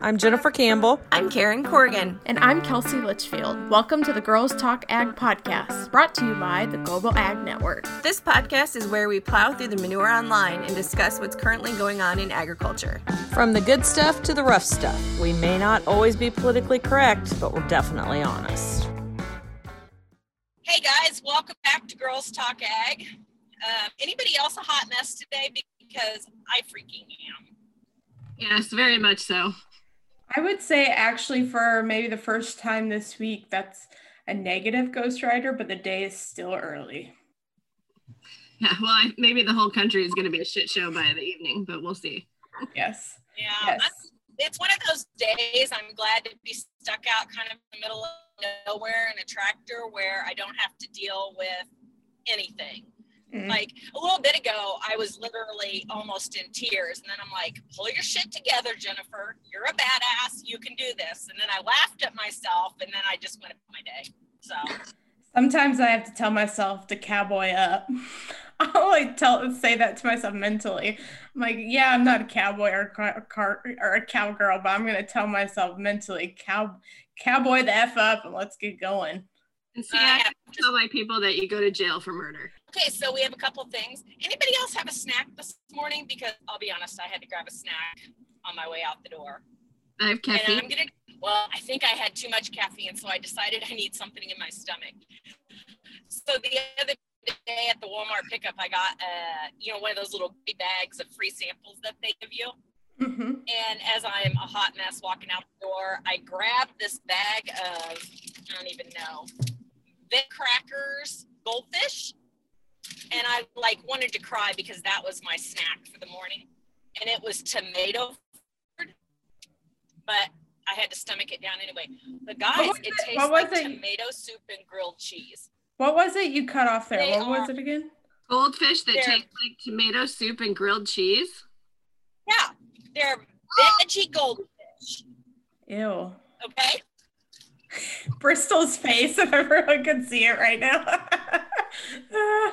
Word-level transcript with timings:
I'm 0.00 0.16
Jennifer 0.16 0.52
Campbell. 0.52 1.00
I'm 1.10 1.28
Karen 1.28 1.64
Corrigan. 1.64 2.20
And 2.26 2.38
I'm 2.38 2.62
Kelsey 2.62 2.98
Litchfield. 2.98 3.68
Welcome 3.68 4.04
to 4.04 4.12
the 4.12 4.20
Girls 4.20 4.54
Talk 4.54 4.84
Ag 4.88 5.16
podcast, 5.16 5.90
brought 5.90 6.14
to 6.14 6.24
you 6.24 6.34
by 6.36 6.66
the 6.66 6.78
Global 6.78 7.12
Ag 7.18 7.38
Network. 7.38 7.84
This 8.04 8.20
podcast 8.20 8.76
is 8.76 8.86
where 8.86 9.08
we 9.08 9.18
plow 9.18 9.52
through 9.52 9.68
the 9.68 9.76
manure 9.76 10.06
online 10.06 10.62
and 10.62 10.76
discuss 10.76 11.18
what's 11.18 11.34
currently 11.34 11.72
going 11.72 12.00
on 12.00 12.20
in 12.20 12.30
agriculture. 12.30 13.02
From 13.32 13.52
the 13.52 13.60
good 13.60 13.84
stuff 13.84 14.22
to 14.22 14.34
the 14.34 14.44
rough 14.44 14.62
stuff. 14.62 15.20
We 15.20 15.32
may 15.32 15.58
not 15.58 15.84
always 15.84 16.14
be 16.14 16.30
politically 16.30 16.78
correct, 16.78 17.38
but 17.40 17.52
we're 17.52 17.66
definitely 17.66 18.22
honest. 18.22 18.88
Hey 20.62 20.78
guys, 20.80 21.22
welcome 21.24 21.56
back 21.64 21.88
to 21.88 21.96
Girls 21.96 22.30
Talk 22.30 22.60
Ag. 22.62 23.04
Um, 23.66 23.90
anybody 23.98 24.36
else 24.36 24.56
a 24.58 24.60
hot 24.60 24.88
mess 24.90 25.16
today? 25.16 25.50
Because 25.80 26.24
I 26.54 26.60
freaking 26.60 27.02
am. 27.36 27.56
Yes, 28.38 28.68
very 28.68 28.98
much 28.98 29.18
so. 29.18 29.54
I 30.34 30.40
would 30.40 30.60
say 30.60 30.86
actually 30.86 31.46
for 31.46 31.82
maybe 31.82 32.08
the 32.08 32.16
first 32.16 32.58
time 32.58 32.88
this 32.88 33.18
week, 33.18 33.50
that's 33.50 33.86
a 34.26 34.34
negative 34.34 34.92
Ghost 34.92 35.22
Rider, 35.22 35.52
but 35.52 35.68
the 35.68 35.76
day 35.76 36.04
is 36.04 36.16
still 36.16 36.54
early. 36.54 37.14
Yeah, 38.60 38.74
well, 38.82 38.90
I, 38.90 39.12
maybe 39.18 39.44
the 39.44 39.52
whole 39.52 39.70
country 39.70 40.04
is 40.04 40.12
going 40.14 40.24
to 40.24 40.32
be 40.32 40.40
a 40.40 40.44
shit 40.44 40.68
show 40.68 40.90
by 40.90 41.12
the 41.14 41.20
evening, 41.22 41.64
but 41.64 41.80
we'll 41.80 41.94
see. 41.94 42.26
Yes. 42.74 43.20
Yeah. 43.38 43.78
Yes. 43.78 43.92
It's 44.38 44.58
one 44.58 44.70
of 44.72 44.78
those 44.88 45.06
days 45.16 45.70
I'm 45.70 45.94
glad 45.94 46.24
to 46.24 46.30
be 46.44 46.52
stuck 46.52 47.04
out 47.08 47.28
kind 47.28 47.46
of 47.52 47.52
in 47.52 47.78
the 47.78 47.86
middle 47.86 48.02
of 48.02 48.10
nowhere 48.66 49.12
in 49.14 49.22
a 49.22 49.24
tractor 49.24 49.86
where 49.92 50.24
I 50.26 50.34
don't 50.34 50.56
have 50.56 50.76
to 50.80 50.88
deal 50.90 51.34
with 51.38 51.68
anything. 52.26 52.82
Mm-hmm. 53.34 53.50
Like 53.50 53.72
a 53.94 54.00
little 54.00 54.20
bit 54.20 54.38
ago, 54.38 54.76
I 54.88 54.96
was 54.96 55.18
literally 55.18 55.84
almost 55.90 56.36
in 56.36 56.50
tears. 56.52 57.00
And 57.00 57.08
then 57.08 57.16
I'm 57.22 57.30
like, 57.30 57.58
pull 57.76 57.88
your 57.90 58.02
shit 58.02 58.32
together, 58.32 58.70
Jennifer. 58.78 59.36
You're 59.52 59.64
a 59.64 59.72
badass. 59.72 60.40
You 60.44 60.58
can 60.58 60.74
do 60.76 60.86
this. 60.96 61.28
And 61.30 61.38
then 61.38 61.48
I 61.50 61.60
laughed 61.62 62.02
at 62.02 62.14
myself 62.14 62.74
and 62.80 62.92
then 62.92 63.02
I 63.08 63.16
just 63.16 63.40
went 63.42 63.52
about 63.52 63.70
my 63.70 63.82
day. 63.82 64.10
So 64.40 64.54
sometimes 65.34 65.78
I 65.80 65.86
have 65.86 66.04
to 66.04 66.12
tell 66.12 66.30
myself 66.30 66.86
to 66.88 66.96
cowboy 66.96 67.50
up. 67.50 67.88
I'll 68.60 68.88
like 68.88 69.16
tell 69.16 69.52
say 69.52 69.76
that 69.76 69.98
to 69.98 70.06
myself 70.06 70.34
mentally. 70.34 70.98
I'm 71.34 71.40
like, 71.40 71.56
yeah, 71.58 71.92
I'm 71.92 72.04
not 72.04 72.22
a 72.22 72.24
cowboy 72.24 72.70
or 72.70 72.92
a 72.98 73.20
car 73.20 73.62
or 73.80 73.94
a 73.94 74.04
cowgirl, 74.04 74.60
but 74.62 74.70
I'm 74.70 74.84
gonna 74.84 75.04
tell 75.04 75.28
myself 75.28 75.78
mentally, 75.78 76.34
cow 76.36 76.76
cowboy 77.20 77.62
the 77.62 77.74
f 77.74 77.96
up 77.96 78.24
and 78.24 78.34
let's 78.34 78.56
get 78.56 78.80
going. 78.80 79.22
And 79.76 79.84
see, 79.84 79.96
I 79.96 80.18
have 80.18 80.32
to 80.32 80.60
tell 80.60 80.72
my 80.72 80.88
people 80.90 81.20
that 81.20 81.36
you 81.36 81.48
go 81.48 81.60
to 81.60 81.70
jail 81.70 82.00
for 82.00 82.12
murder. 82.12 82.50
Okay, 82.68 82.90
so 82.90 83.12
we 83.12 83.22
have 83.22 83.32
a 83.32 83.36
couple 83.36 83.64
things. 83.64 84.04
Anybody 84.22 84.52
else 84.60 84.74
have 84.74 84.88
a 84.88 84.92
snack 84.92 85.28
this 85.36 85.54
morning? 85.72 86.04
Because 86.06 86.32
I'll 86.48 86.58
be 86.58 86.70
honest, 86.70 87.00
I 87.00 87.08
had 87.08 87.22
to 87.22 87.26
grab 87.26 87.46
a 87.48 87.50
snack 87.50 87.98
on 88.44 88.54
my 88.54 88.68
way 88.68 88.82
out 88.86 89.02
the 89.02 89.08
door. 89.08 89.42
I 90.00 90.10
have 90.10 90.22
caffeine. 90.22 90.58
And 90.58 90.64
I'm 90.64 90.68
gonna. 90.68 90.90
Well, 91.20 91.48
I 91.52 91.58
think 91.58 91.82
I 91.82 91.96
had 91.96 92.14
too 92.14 92.28
much 92.28 92.52
caffeine, 92.52 92.94
so 92.94 93.08
I 93.08 93.18
decided 93.18 93.64
I 93.68 93.74
need 93.74 93.94
something 93.94 94.22
in 94.22 94.36
my 94.38 94.50
stomach. 94.50 94.94
So 96.08 96.34
the 96.42 96.58
other 96.80 96.94
day 97.26 97.66
at 97.70 97.80
the 97.80 97.88
Walmart 97.88 98.28
pickup, 98.30 98.54
I 98.58 98.68
got 98.68 98.92
uh, 99.00 99.48
you 99.58 99.72
know, 99.72 99.80
one 99.80 99.90
of 99.90 99.96
those 99.96 100.12
little 100.12 100.36
bags 100.58 101.00
of 101.00 101.06
free 101.10 101.30
samples 101.30 101.78
that 101.82 101.94
they 102.02 102.12
give 102.20 102.30
you. 102.32 102.50
Mm-hmm. 103.00 103.22
And 103.22 103.80
as 103.96 104.04
I'm 104.04 104.32
a 104.32 104.46
hot 104.46 104.72
mess 104.76 105.00
walking 105.02 105.30
out 105.30 105.44
the 105.60 105.66
door, 105.66 106.00
I 106.06 106.18
grabbed 106.18 106.78
this 106.78 107.00
bag 107.06 107.50
of 107.50 107.98
I 108.50 108.54
don't 108.54 108.68
even 108.68 108.86
know 108.96 109.26
Vic 110.10 110.28
crackers, 110.30 111.26
goldfish, 111.44 112.14
and 113.12 113.22
I 113.26 113.42
like 113.56 113.78
wanted 113.86 114.12
to 114.12 114.18
cry 114.18 114.52
because 114.56 114.82
that 114.82 115.02
was 115.04 115.20
my 115.22 115.36
snack 115.36 115.86
for 115.92 115.98
the 115.98 116.06
morning, 116.06 116.46
and 117.00 117.08
it 117.08 117.22
was 117.22 117.42
tomato, 117.42 118.14
but 120.06 120.28
I 120.68 120.78
had 120.78 120.90
to 120.90 120.98
stomach 120.98 121.32
it 121.32 121.40
down 121.40 121.54
anyway. 121.62 121.88
But 122.24 122.38
guys, 122.38 122.70
it, 122.78 122.88
it 122.88 122.94
tastes 123.04 123.30
like 123.30 123.52
it? 123.52 123.62
tomato 123.62 124.04
soup 124.10 124.42
and 124.48 124.66
grilled 124.66 124.98
cheese. 124.98 125.50
What 125.78 125.94
was 125.94 126.16
it 126.16 126.30
you 126.30 126.46
cut 126.46 126.68
off 126.68 126.88
there? 126.88 126.98
They 126.98 127.12
what 127.12 127.28
are, 127.28 127.40
was 127.40 127.48
it 127.48 127.58
again? 127.58 127.90
Goldfish 128.28 128.82
that 128.82 128.94
taste 128.94 129.08
like 129.08 129.58
tomato 129.62 130.06
soup 130.06 130.40
and 130.40 130.54
grilled 130.54 130.86
cheese. 130.86 131.44
Yeah, 132.26 132.48
they're 132.94 133.16
veggie 133.58 134.10
goldfish. 134.10 135.04
Ew. 135.66 136.12
Okay. 136.44 136.82
Bristol's 138.20 138.76
face, 138.76 139.18
if 139.18 139.32
everyone 139.32 139.84
can 139.84 140.04
see 140.04 140.24
it 140.26 140.38
right 140.38 140.60
now. 140.60 141.06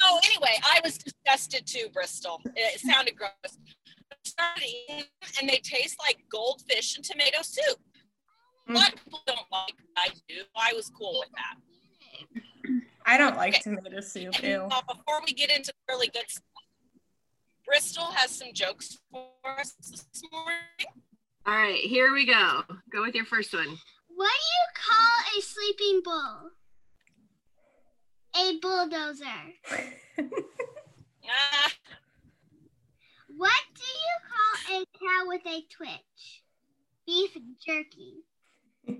so 0.00 0.18
anyway, 0.24 0.58
I 0.64 0.80
was 0.84 0.98
disgusted 0.98 1.66
too, 1.66 1.88
Bristol. 1.92 2.40
It 2.54 2.80
sounded 2.80 3.16
gross. 3.16 3.30
Started 4.24 4.64
eating, 4.64 5.04
and 5.40 5.48
they 5.48 5.58
taste 5.58 5.96
like 6.00 6.18
goldfish 6.30 6.96
and 6.96 7.04
tomato 7.04 7.38
soup. 7.42 7.78
A 8.68 8.72
lot 8.72 8.92
of 8.92 9.04
people 9.04 9.20
don't 9.26 9.38
like 9.52 9.74
I 9.96 10.08
do. 10.28 10.42
I 10.56 10.72
was 10.74 10.90
cool 10.90 11.20
with 11.20 11.30
that. 11.36 12.72
I 13.06 13.18
don't 13.18 13.36
like 13.36 13.54
okay. 13.54 13.76
tomato 13.76 14.00
soup. 14.00 14.42
And, 14.42 14.62
uh, 14.70 14.82
before 14.88 15.22
we 15.24 15.32
get 15.32 15.50
into 15.50 15.72
really 15.88 16.08
good 16.08 16.28
stuff, 16.28 16.42
Bristol 17.64 18.06
has 18.06 18.30
some 18.30 18.48
jokes 18.52 18.98
for 19.10 19.28
us 19.60 19.74
this 19.80 20.22
morning. 20.32 21.04
All 21.46 21.54
right, 21.54 21.78
here 21.78 22.12
we 22.12 22.26
go. 22.26 22.62
Go 22.92 23.02
with 23.02 23.14
your 23.14 23.24
first 23.24 23.52
one. 23.52 23.78
What 24.08 24.32
do 24.32 24.46
you 24.54 24.66
call 24.74 25.38
a 25.38 25.42
sleeping 25.42 26.00
bull? 26.04 26.50
A 28.38 28.58
bulldozer. 28.60 29.54
ah. 31.28 31.72
What 33.36 33.64
do 33.74 33.82
you 33.84 34.16
call 34.30 34.54
a 34.76 34.78
cow 34.98 35.26
with 35.26 35.46
a 35.46 35.62
twitch? 35.68 36.42
Beef 37.06 37.36
jerky. 37.64 38.24
so 38.88 38.94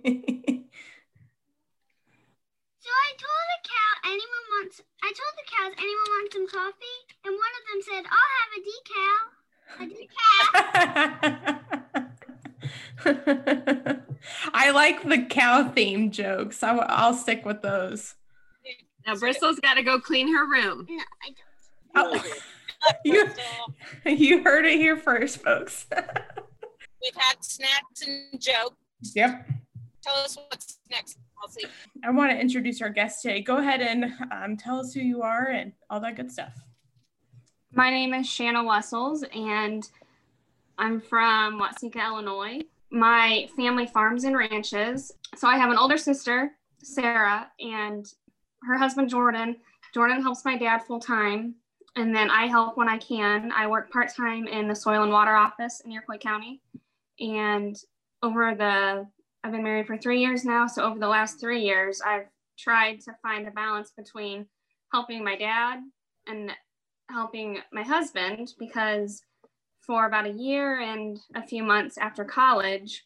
I 2.92 3.12
told 3.16 3.46
the 3.52 3.60
cow 3.64 3.92
anyone 4.04 4.46
wants 4.50 4.82
I 5.02 5.12
told 5.16 5.34
the 5.36 5.44
cows 5.50 5.72
anyone 5.78 6.10
wants 6.10 6.34
some 6.34 6.46
coffee 6.48 7.00
and 7.24 7.34
one 7.34 7.54
of 7.56 7.62
them 7.70 7.80
said 7.88 8.04
I'll 8.12 8.32
have 8.36 8.52
a 8.56 8.60
decal. 8.68 9.16
A 9.80 9.82
decal. 9.96 10.46
I 14.52 14.70
like 14.70 15.02
the 15.02 15.24
cow 15.24 15.68
theme 15.70 16.10
jokes. 16.10 16.62
I, 16.62 17.06
will 17.08 17.14
stick 17.14 17.46
with 17.46 17.62
those. 17.62 18.14
Now 19.06 19.14
Bristol's 19.16 19.60
got 19.60 19.74
to 19.74 19.82
go 19.82 20.00
clean 20.00 20.34
her 20.34 20.46
room. 20.46 20.86
No, 20.88 21.02
I 21.22 21.34
don't. 21.94 22.24
Oh. 22.24 22.32
you, 23.04 23.28
you 24.04 24.42
heard 24.42 24.66
it 24.66 24.76
here 24.76 24.96
first, 24.96 25.42
folks. 25.42 25.86
We've 25.92 27.14
had 27.16 27.42
snacks 27.42 28.06
and 28.06 28.40
jokes. 28.40 28.76
Yep. 29.14 29.48
Tell 30.02 30.14
us 30.16 30.36
what's 30.36 30.78
next, 30.90 31.18
Kelsey. 31.40 31.68
I 32.04 32.10
want 32.10 32.30
to 32.32 32.38
introduce 32.38 32.82
our 32.82 32.90
guest 32.90 33.22
today. 33.22 33.40
Go 33.40 33.58
ahead 33.58 33.80
and 33.80 34.12
um, 34.30 34.56
tell 34.56 34.78
us 34.78 34.92
who 34.92 35.00
you 35.00 35.22
are 35.22 35.48
and 35.48 35.72
all 35.90 36.00
that 36.00 36.16
good 36.16 36.30
stuff. 36.30 36.52
My 37.72 37.90
name 37.90 38.14
is 38.14 38.28
Shanna 38.28 38.64
Wessels, 38.64 39.24
and 39.34 39.88
I'm 40.78 41.00
from 41.00 41.60
Watseka, 41.60 42.04
Illinois 42.06 42.62
my 42.90 43.48
family 43.56 43.86
farms 43.86 44.24
and 44.24 44.36
ranches. 44.36 45.12
So 45.34 45.48
I 45.48 45.56
have 45.56 45.70
an 45.70 45.78
older 45.78 45.96
sister, 45.96 46.52
Sarah, 46.82 47.48
and 47.60 48.06
her 48.66 48.76
husband, 48.76 49.08
Jordan. 49.08 49.56
Jordan 49.94 50.22
helps 50.22 50.44
my 50.44 50.56
dad 50.56 50.78
full 50.78 51.00
time. 51.00 51.54
And 51.96 52.14
then 52.14 52.30
I 52.30 52.46
help 52.46 52.76
when 52.76 52.88
I 52.88 52.98
can. 52.98 53.50
I 53.52 53.66
work 53.66 53.90
part 53.90 54.14
time 54.14 54.46
in 54.46 54.68
the 54.68 54.74
soil 54.74 55.02
and 55.02 55.12
water 55.12 55.34
office 55.34 55.80
in 55.84 55.92
Iroquois 55.92 56.18
County. 56.18 56.60
And 57.18 57.74
over 58.22 58.54
the, 58.54 59.06
I've 59.42 59.52
been 59.52 59.62
married 59.62 59.86
for 59.86 59.96
three 59.96 60.20
years 60.20 60.44
now. 60.44 60.66
So 60.66 60.82
over 60.82 60.98
the 60.98 61.08
last 61.08 61.40
three 61.40 61.62
years, 61.62 62.02
I've 62.04 62.26
tried 62.58 63.00
to 63.02 63.14
find 63.22 63.46
a 63.46 63.50
balance 63.50 63.92
between 63.96 64.46
helping 64.92 65.24
my 65.24 65.36
dad 65.36 65.80
and 66.26 66.52
helping 67.08 67.58
my 67.72 67.82
husband 67.82 68.52
because 68.58 69.22
for 69.80 70.06
about 70.06 70.26
a 70.26 70.32
year 70.32 70.80
and 70.80 71.18
a 71.34 71.42
few 71.42 71.62
months 71.62 71.96
after 71.96 72.24
college, 72.24 73.04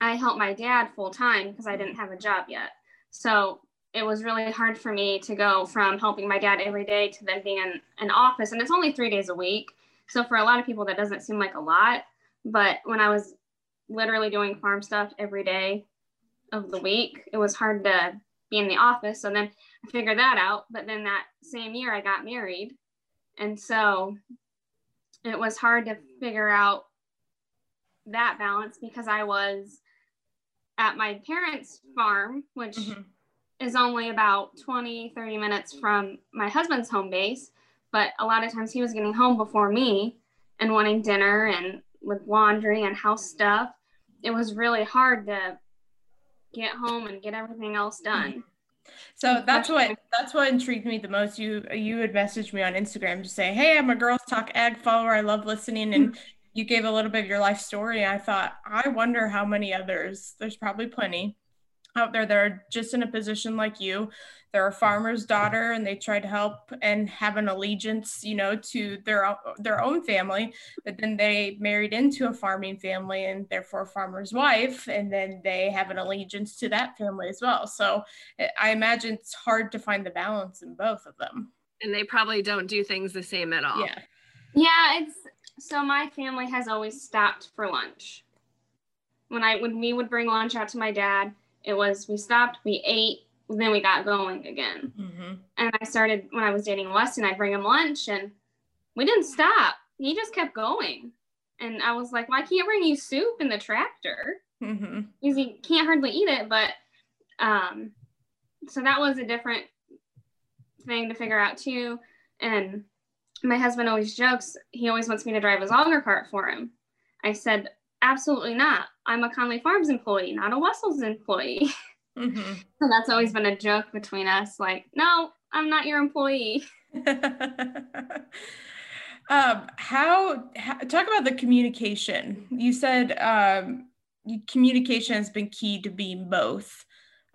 I 0.00 0.14
helped 0.14 0.38
my 0.38 0.52
dad 0.52 0.88
full 0.94 1.10
time 1.10 1.50
because 1.50 1.66
I 1.66 1.76
didn't 1.76 1.96
have 1.96 2.12
a 2.12 2.16
job 2.16 2.44
yet. 2.48 2.70
So 3.10 3.60
it 3.94 4.04
was 4.04 4.24
really 4.24 4.50
hard 4.50 4.76
for 4.76 4.92
me 4.92 5.20
to 5.20 5.36
go 5.36 5.64
from 5.64 5.98
helping 5.98 6.28
my 6.28 6.38
dad 6.38 6.60
every 6.60 6.84
day 6.84 7.08
to 7.10 7.24
then 7.24 7.42
being 7.44 7.58
in 7.58 7.80
an 8.00 8.10
office. 8.10 8.50
And 8.50 8.60
it's 8.60 8.72
only 8.72 8.92
three 8.92 9.08
days 9.08 9.28
a 9.28 9.34
week. 9.34 9.70
So 10.08 10.24
for 10.24 10.36
a 10.36 10.44
lot 10.44 10.58
of 10.58 10.66
people, 10.66 10.84
that 10.86 10.96
doesn't 10.96 11.22
seem 11.22 11.38
like 11.38 11.54
a 11.54 11.60
lot. 11.60 12.02
But 12.44 12.78
when 12.84 12.98
I 12.98 13.08
was 13.08 13.34
literally 13.88 14.30
doing 14.30 14.56
farm 14.56 14.82
stuff 14.82 15.12
every 15.18 15.44
day 15.44 15.86
of 16.52 16.72
the 16.72 16.80
week, 16.80 17.22
it 17.32 17.36
was 17.36 17.54
hard 17.54 17.84
to 17.84 18.20
be 18.50 18.58
in 18.58 18.66
the 18.66 18.76
office. 18.76 19.22
So 19.22 19.30
then 19.30 19.48
I 19.86 19.90
figured 19.90 20.18
that 20.18 20.38
out. 20.38 20.64
But 20.72 20.86
then 20.88 21.04
that 21.04 21.26
same 21.42 21.74
year, 21.74 21.94
I 21.94 22.00
got 22.00 22.24
married. 22.24 22.72
And 23.38 23.58
so 23.58 24.16
it 25.24 25.38
was 25.38 25.56
hard 25.56 25.86
to 25.86 25.98
figure 26.18 26.48
out 26.48 26.86
that 28.06 28.36
balance 28.40 28.76
because 28.80 29.06
I 29.06 29.22
was 29.22 29.80
at 30.78 30.96
my 30.96 31.20
parents' 31.24 31.80
farm, 31.94 32.42
which 32.54 32.76
mm-hmm. 32.76 33.02
Is 33.60 33.76
only 33.76 34.10
about 34.10 34.50
20, 34.62 35.12
30 35.14 35.38
minutes 35.38 35.78
from 35.78 36.18
my 36.32 36.48
husband's 36.48 36.90
home 36.90 37.10
base. 37.10 37.50
But 37.92 38.10
a 38.18 38.26
lot 38.26 38.44
of 38.44 38.52
times 38.52 38.72
he 38.72 38.82
was 38.82 38.92
getting 38.92 39.12
home 39.12 39.36
before 39.36 39.70
me 39.70 40.18
and 40.58 40.72
wanting 40.72 41.02
dinner 41.02 41.46
and 41.46 41.82
with 42.02 42.22
laundry 42.26 42.82
and 42.82 42.96
house 42.96 43.30
stuff. 43.30 43.70
It 44.22 44.32
was 44.32 44.54
really 44.54 44.84
hard 44.84 45.26
to 45.26 45.58
get 46.52 46.72
home 46.72 47.06
and 47.06 47.22
get 47.22 47.34
everything 47.34 47.76
else 47.76 48.00
mm-hmm. 48.04 48.32
done. 48.32 48.44
So 49.14 49.42
that's 49.46 49.70
what 49.70 49.98
that's 50.12 50.34
what 50.34 50.48
intrigued 50.48 50.84
me 50.84 50.98
the 50.98 51.08
most. 51.08 51.38
You 51.38 51.64
you 51.72 51.98
had 51.98 52.12
messaged 52.12 52.52
me 52.52 52.62
on 52.62 52.74
Instagram 52.74 53.22
to 53.22 53.28
say, 53.28 53.54
"Hey, 53.54 53.78
I'm 53.78 53.88
a 53.88 53.94
Girls 53.94 54.20
Talk 54.28 54.50
Ag 54.54 54.76
follower. 54.76 55.14
I 55.14 55.22
love 55.22 55.46
listening." 55.46 55.94
And 55.94 56.10
mm-hmm. 56.10 56.20
you 56.52 56.64
gave 56.64 56.84
a 56.84 56.90
little 56.90 57.10
bit 57.10 57.24
of 57.24 57.30
your 57.30 57.38
life 57.38 57.60
story. 57.60 58.04
I 58.04 58.18
thought, 58.18 58.58
I 58.66 58.88
wonder 58.88 59.28
how 59.28 59.46
many 59.46 59.72
others. 59.72 60.34
There's 60.38 60.56
probably 60.56 60.86
plenty 60.86 61.38
out 61.96 62.12
there 62.12 62.26
that 62.26 62.36
are 62.36 62.64
just 62.70 62.94
in 62.94 63.02
a 63.02 63.06
position 63.06 63.56
like 63.56 63.80
you. 63.80 64.10
They're 64.52 64.68
a 64.68 64.72
farmer's 64.72 65.24
daughter 65.24 65.72
and 65.72 65.84
they 65.84 65.96
try 65.96 66.20
to 66.20 66.28
help 66.28 66.72
and 66.80 67.08
have 67.10 67.36
an 67.36 67.48
allegiance 67.48 68.20
you 68.22 68.36
know 68.36 68.54
to 68.54 68.98
their 69.04 69.36
their 69.58 69.82
own 69.82 70.04
family 70.04 70.54
but 70.84 70.96
then 70.96 71.16
they 71.16 71.56
married 71.58 71.92
into 71.92 72.28
a 72.28 72.32
farming 72.32 72.78
family 72.78 73.24
and 73.24 73.48
therefore 73.50 73.82
a 73.82 73.86
farmer's 73.86 74.32
wife 74.32 74.86
and 74.86 75.12
then 75.12 75.40
they 75.42 75.70
have 75.70 75.90
an 75.90 75.98
allegiance 75.98 76.56
to 76.56 76.68
that 76.68 76.96
family 76.96 77.28
as 77.28 77.40
well. 77.42 77.66
So 77.66 78.02
eh, 78.38 78.48
i 78.60 78.70
imagine 78.70 79.14
it's 79.14 79.34
hard 79.34 79.72
to 79.72 79.78
find 79.80 80.06
the 80.06 80.10
balance 80.10 80.62
in 80.62 80.76
both 80.76 81.04
of 81.06 81.16
them. 81.16 81.50
And 81.82 81.92
they 81.92 82.04
probably 82.04 82.40
don't 82.40 82.68
do 82.68 82.84
things 82.84 83.12
the 83.12 83.24
same 83.24 83.52
at 83.52 83.64
all. 83.64 83.80
Yeah. 83.80 83.98
Yeah 84.54 85.00
it's 85.00 85.16
so 85.58 85.84
my 85.84 86.10
family 86.14 86.48
has 86.48 86.68
always 86.68 87.02
stopped 87.02 87.50
for 87.56 87.68
lunch. 87.68 88.24
When 89.28 89.42
i 89.42 89.56
when 89.56 89.80
we 89.80 89.92
would 89.92 90.08
bring 90.08 90.28
lunch 90.28 90.54
out 90.54 90.68
to 90.68 90.78
my 90.78 90.92
dad 90.92 91.34
it 91.64 91.74
was 91.74 92.08
we 92.08 92.16
stopped 92.16 92.58
we 92.64 92.82
ate 92.86 93.24
then 93.48 93.72
we 93.72 93.82
got 93.82 94.04
going 94.04 94.46
again. 94.46 94.92
Mm-hmm. 94.98 95.34
And 95.58 95.70
I 95.80 95.84
started 95.84 96.28
when 96.30 96.44
I 96.44 96.50
was 96.50 96.64
dating 96.64 96.92
Weston, 96.92 97.24
I'd 97.24 97.36
bring 97.36 97.52
him 97.52 97.62
lunch 97.62 98.08
and 98.08 98.30
we 98.96 99.04
didn't 99.04 99.24
stop. 99.24 99.76
He 99.98 100.14
just 100.14 100.34
kept 100.34 100.54
going. 100.54 101.12
And 101.60 101.82
I 101.82 101.92
was 101.92 102.12
like, 102.12 102.28
well, 102.28 102.40
I 102.40 102.46
can't 102.46 102.66
bring 102.66 102.82
you 102.82 102.96
soup 102.96 103.40
in 103.40 103.48
the 103.48 103.58
tractor 103.58 104.36
mm-hmm. 104.62 105.02
because 105.20 105.36
he 105.36 105.58
can't 105.62 105.86
hardly 105.86 106.10
eat 106.10 106.28
it. 106.28 106.48
But 106.48 106.70
um, 107.38 107.92
so 108.68 108.80
that 108.82 109.00
was 109.00 109.18
a 109.18 109.26
different 109.26 109.64
thing 110.86 111.08
to 111.08 111.14
figure 111.14 111.38
out 111.38 111.58
too. 111.58 111.98
And 112.40 112.84
my 113.42 113.58
husband 113.58 113.88
always 113.88 114.14
jokes, 114.14 114.56
he 114.70 114.88
always 114.88 115.08
wants 115.08 115.26
me 115.26 115.32
to 115.32 115.40
drive 115.40 115.60
his 115.60 115.70
auger 115.70 116.00
cart 116.00 116.26
for 116.30 116.48
him. 116.48 116.70
I 117.22 117.32
said, 117.32 117.68
absolutely 118.04 118.54
not. 118.54 118.86
I'm 119.06 119.24
a 119.24 119.34
Conley 119.34 119.60
Farms 119.60 119.88
employee, 119.88 120.32
not 120.32 120.52
a 120.52 120.58
Wessels 120.58 121.02
employee. 121.02 121.68
Mm-hmm. 122.16 122.52
So 122.80 122.88
that's 122.88 123.10
always 123.10 123.32
been 123.32 123.46
a 123.46 123.56
joke 123.56 123.86
between 123.92 124.28
us. 124.28 124.60
Like, 124.60 124.84
no, 124.94 125.30
I'm 125.52 125.68
not 125.68 125.84
your 125.84 125.98
employee. 125.98 126.62
um, 129.28 129.66
how, 129.78 130.44
how, 130.54 130.78
talk 130.86 131.08
about 131.08 131.24
the 131.24 131.34
communication? 131.36 132.46
You 132.50 132.72
said 132.72 133.18
um, 133.18 133.88
communication 134.48 135.16
has 135.16 135.28
been 135.28 135.48
key 135.48 135.82
to 135.82 135.90
being 135.90 136.30
both. 136.30 136.84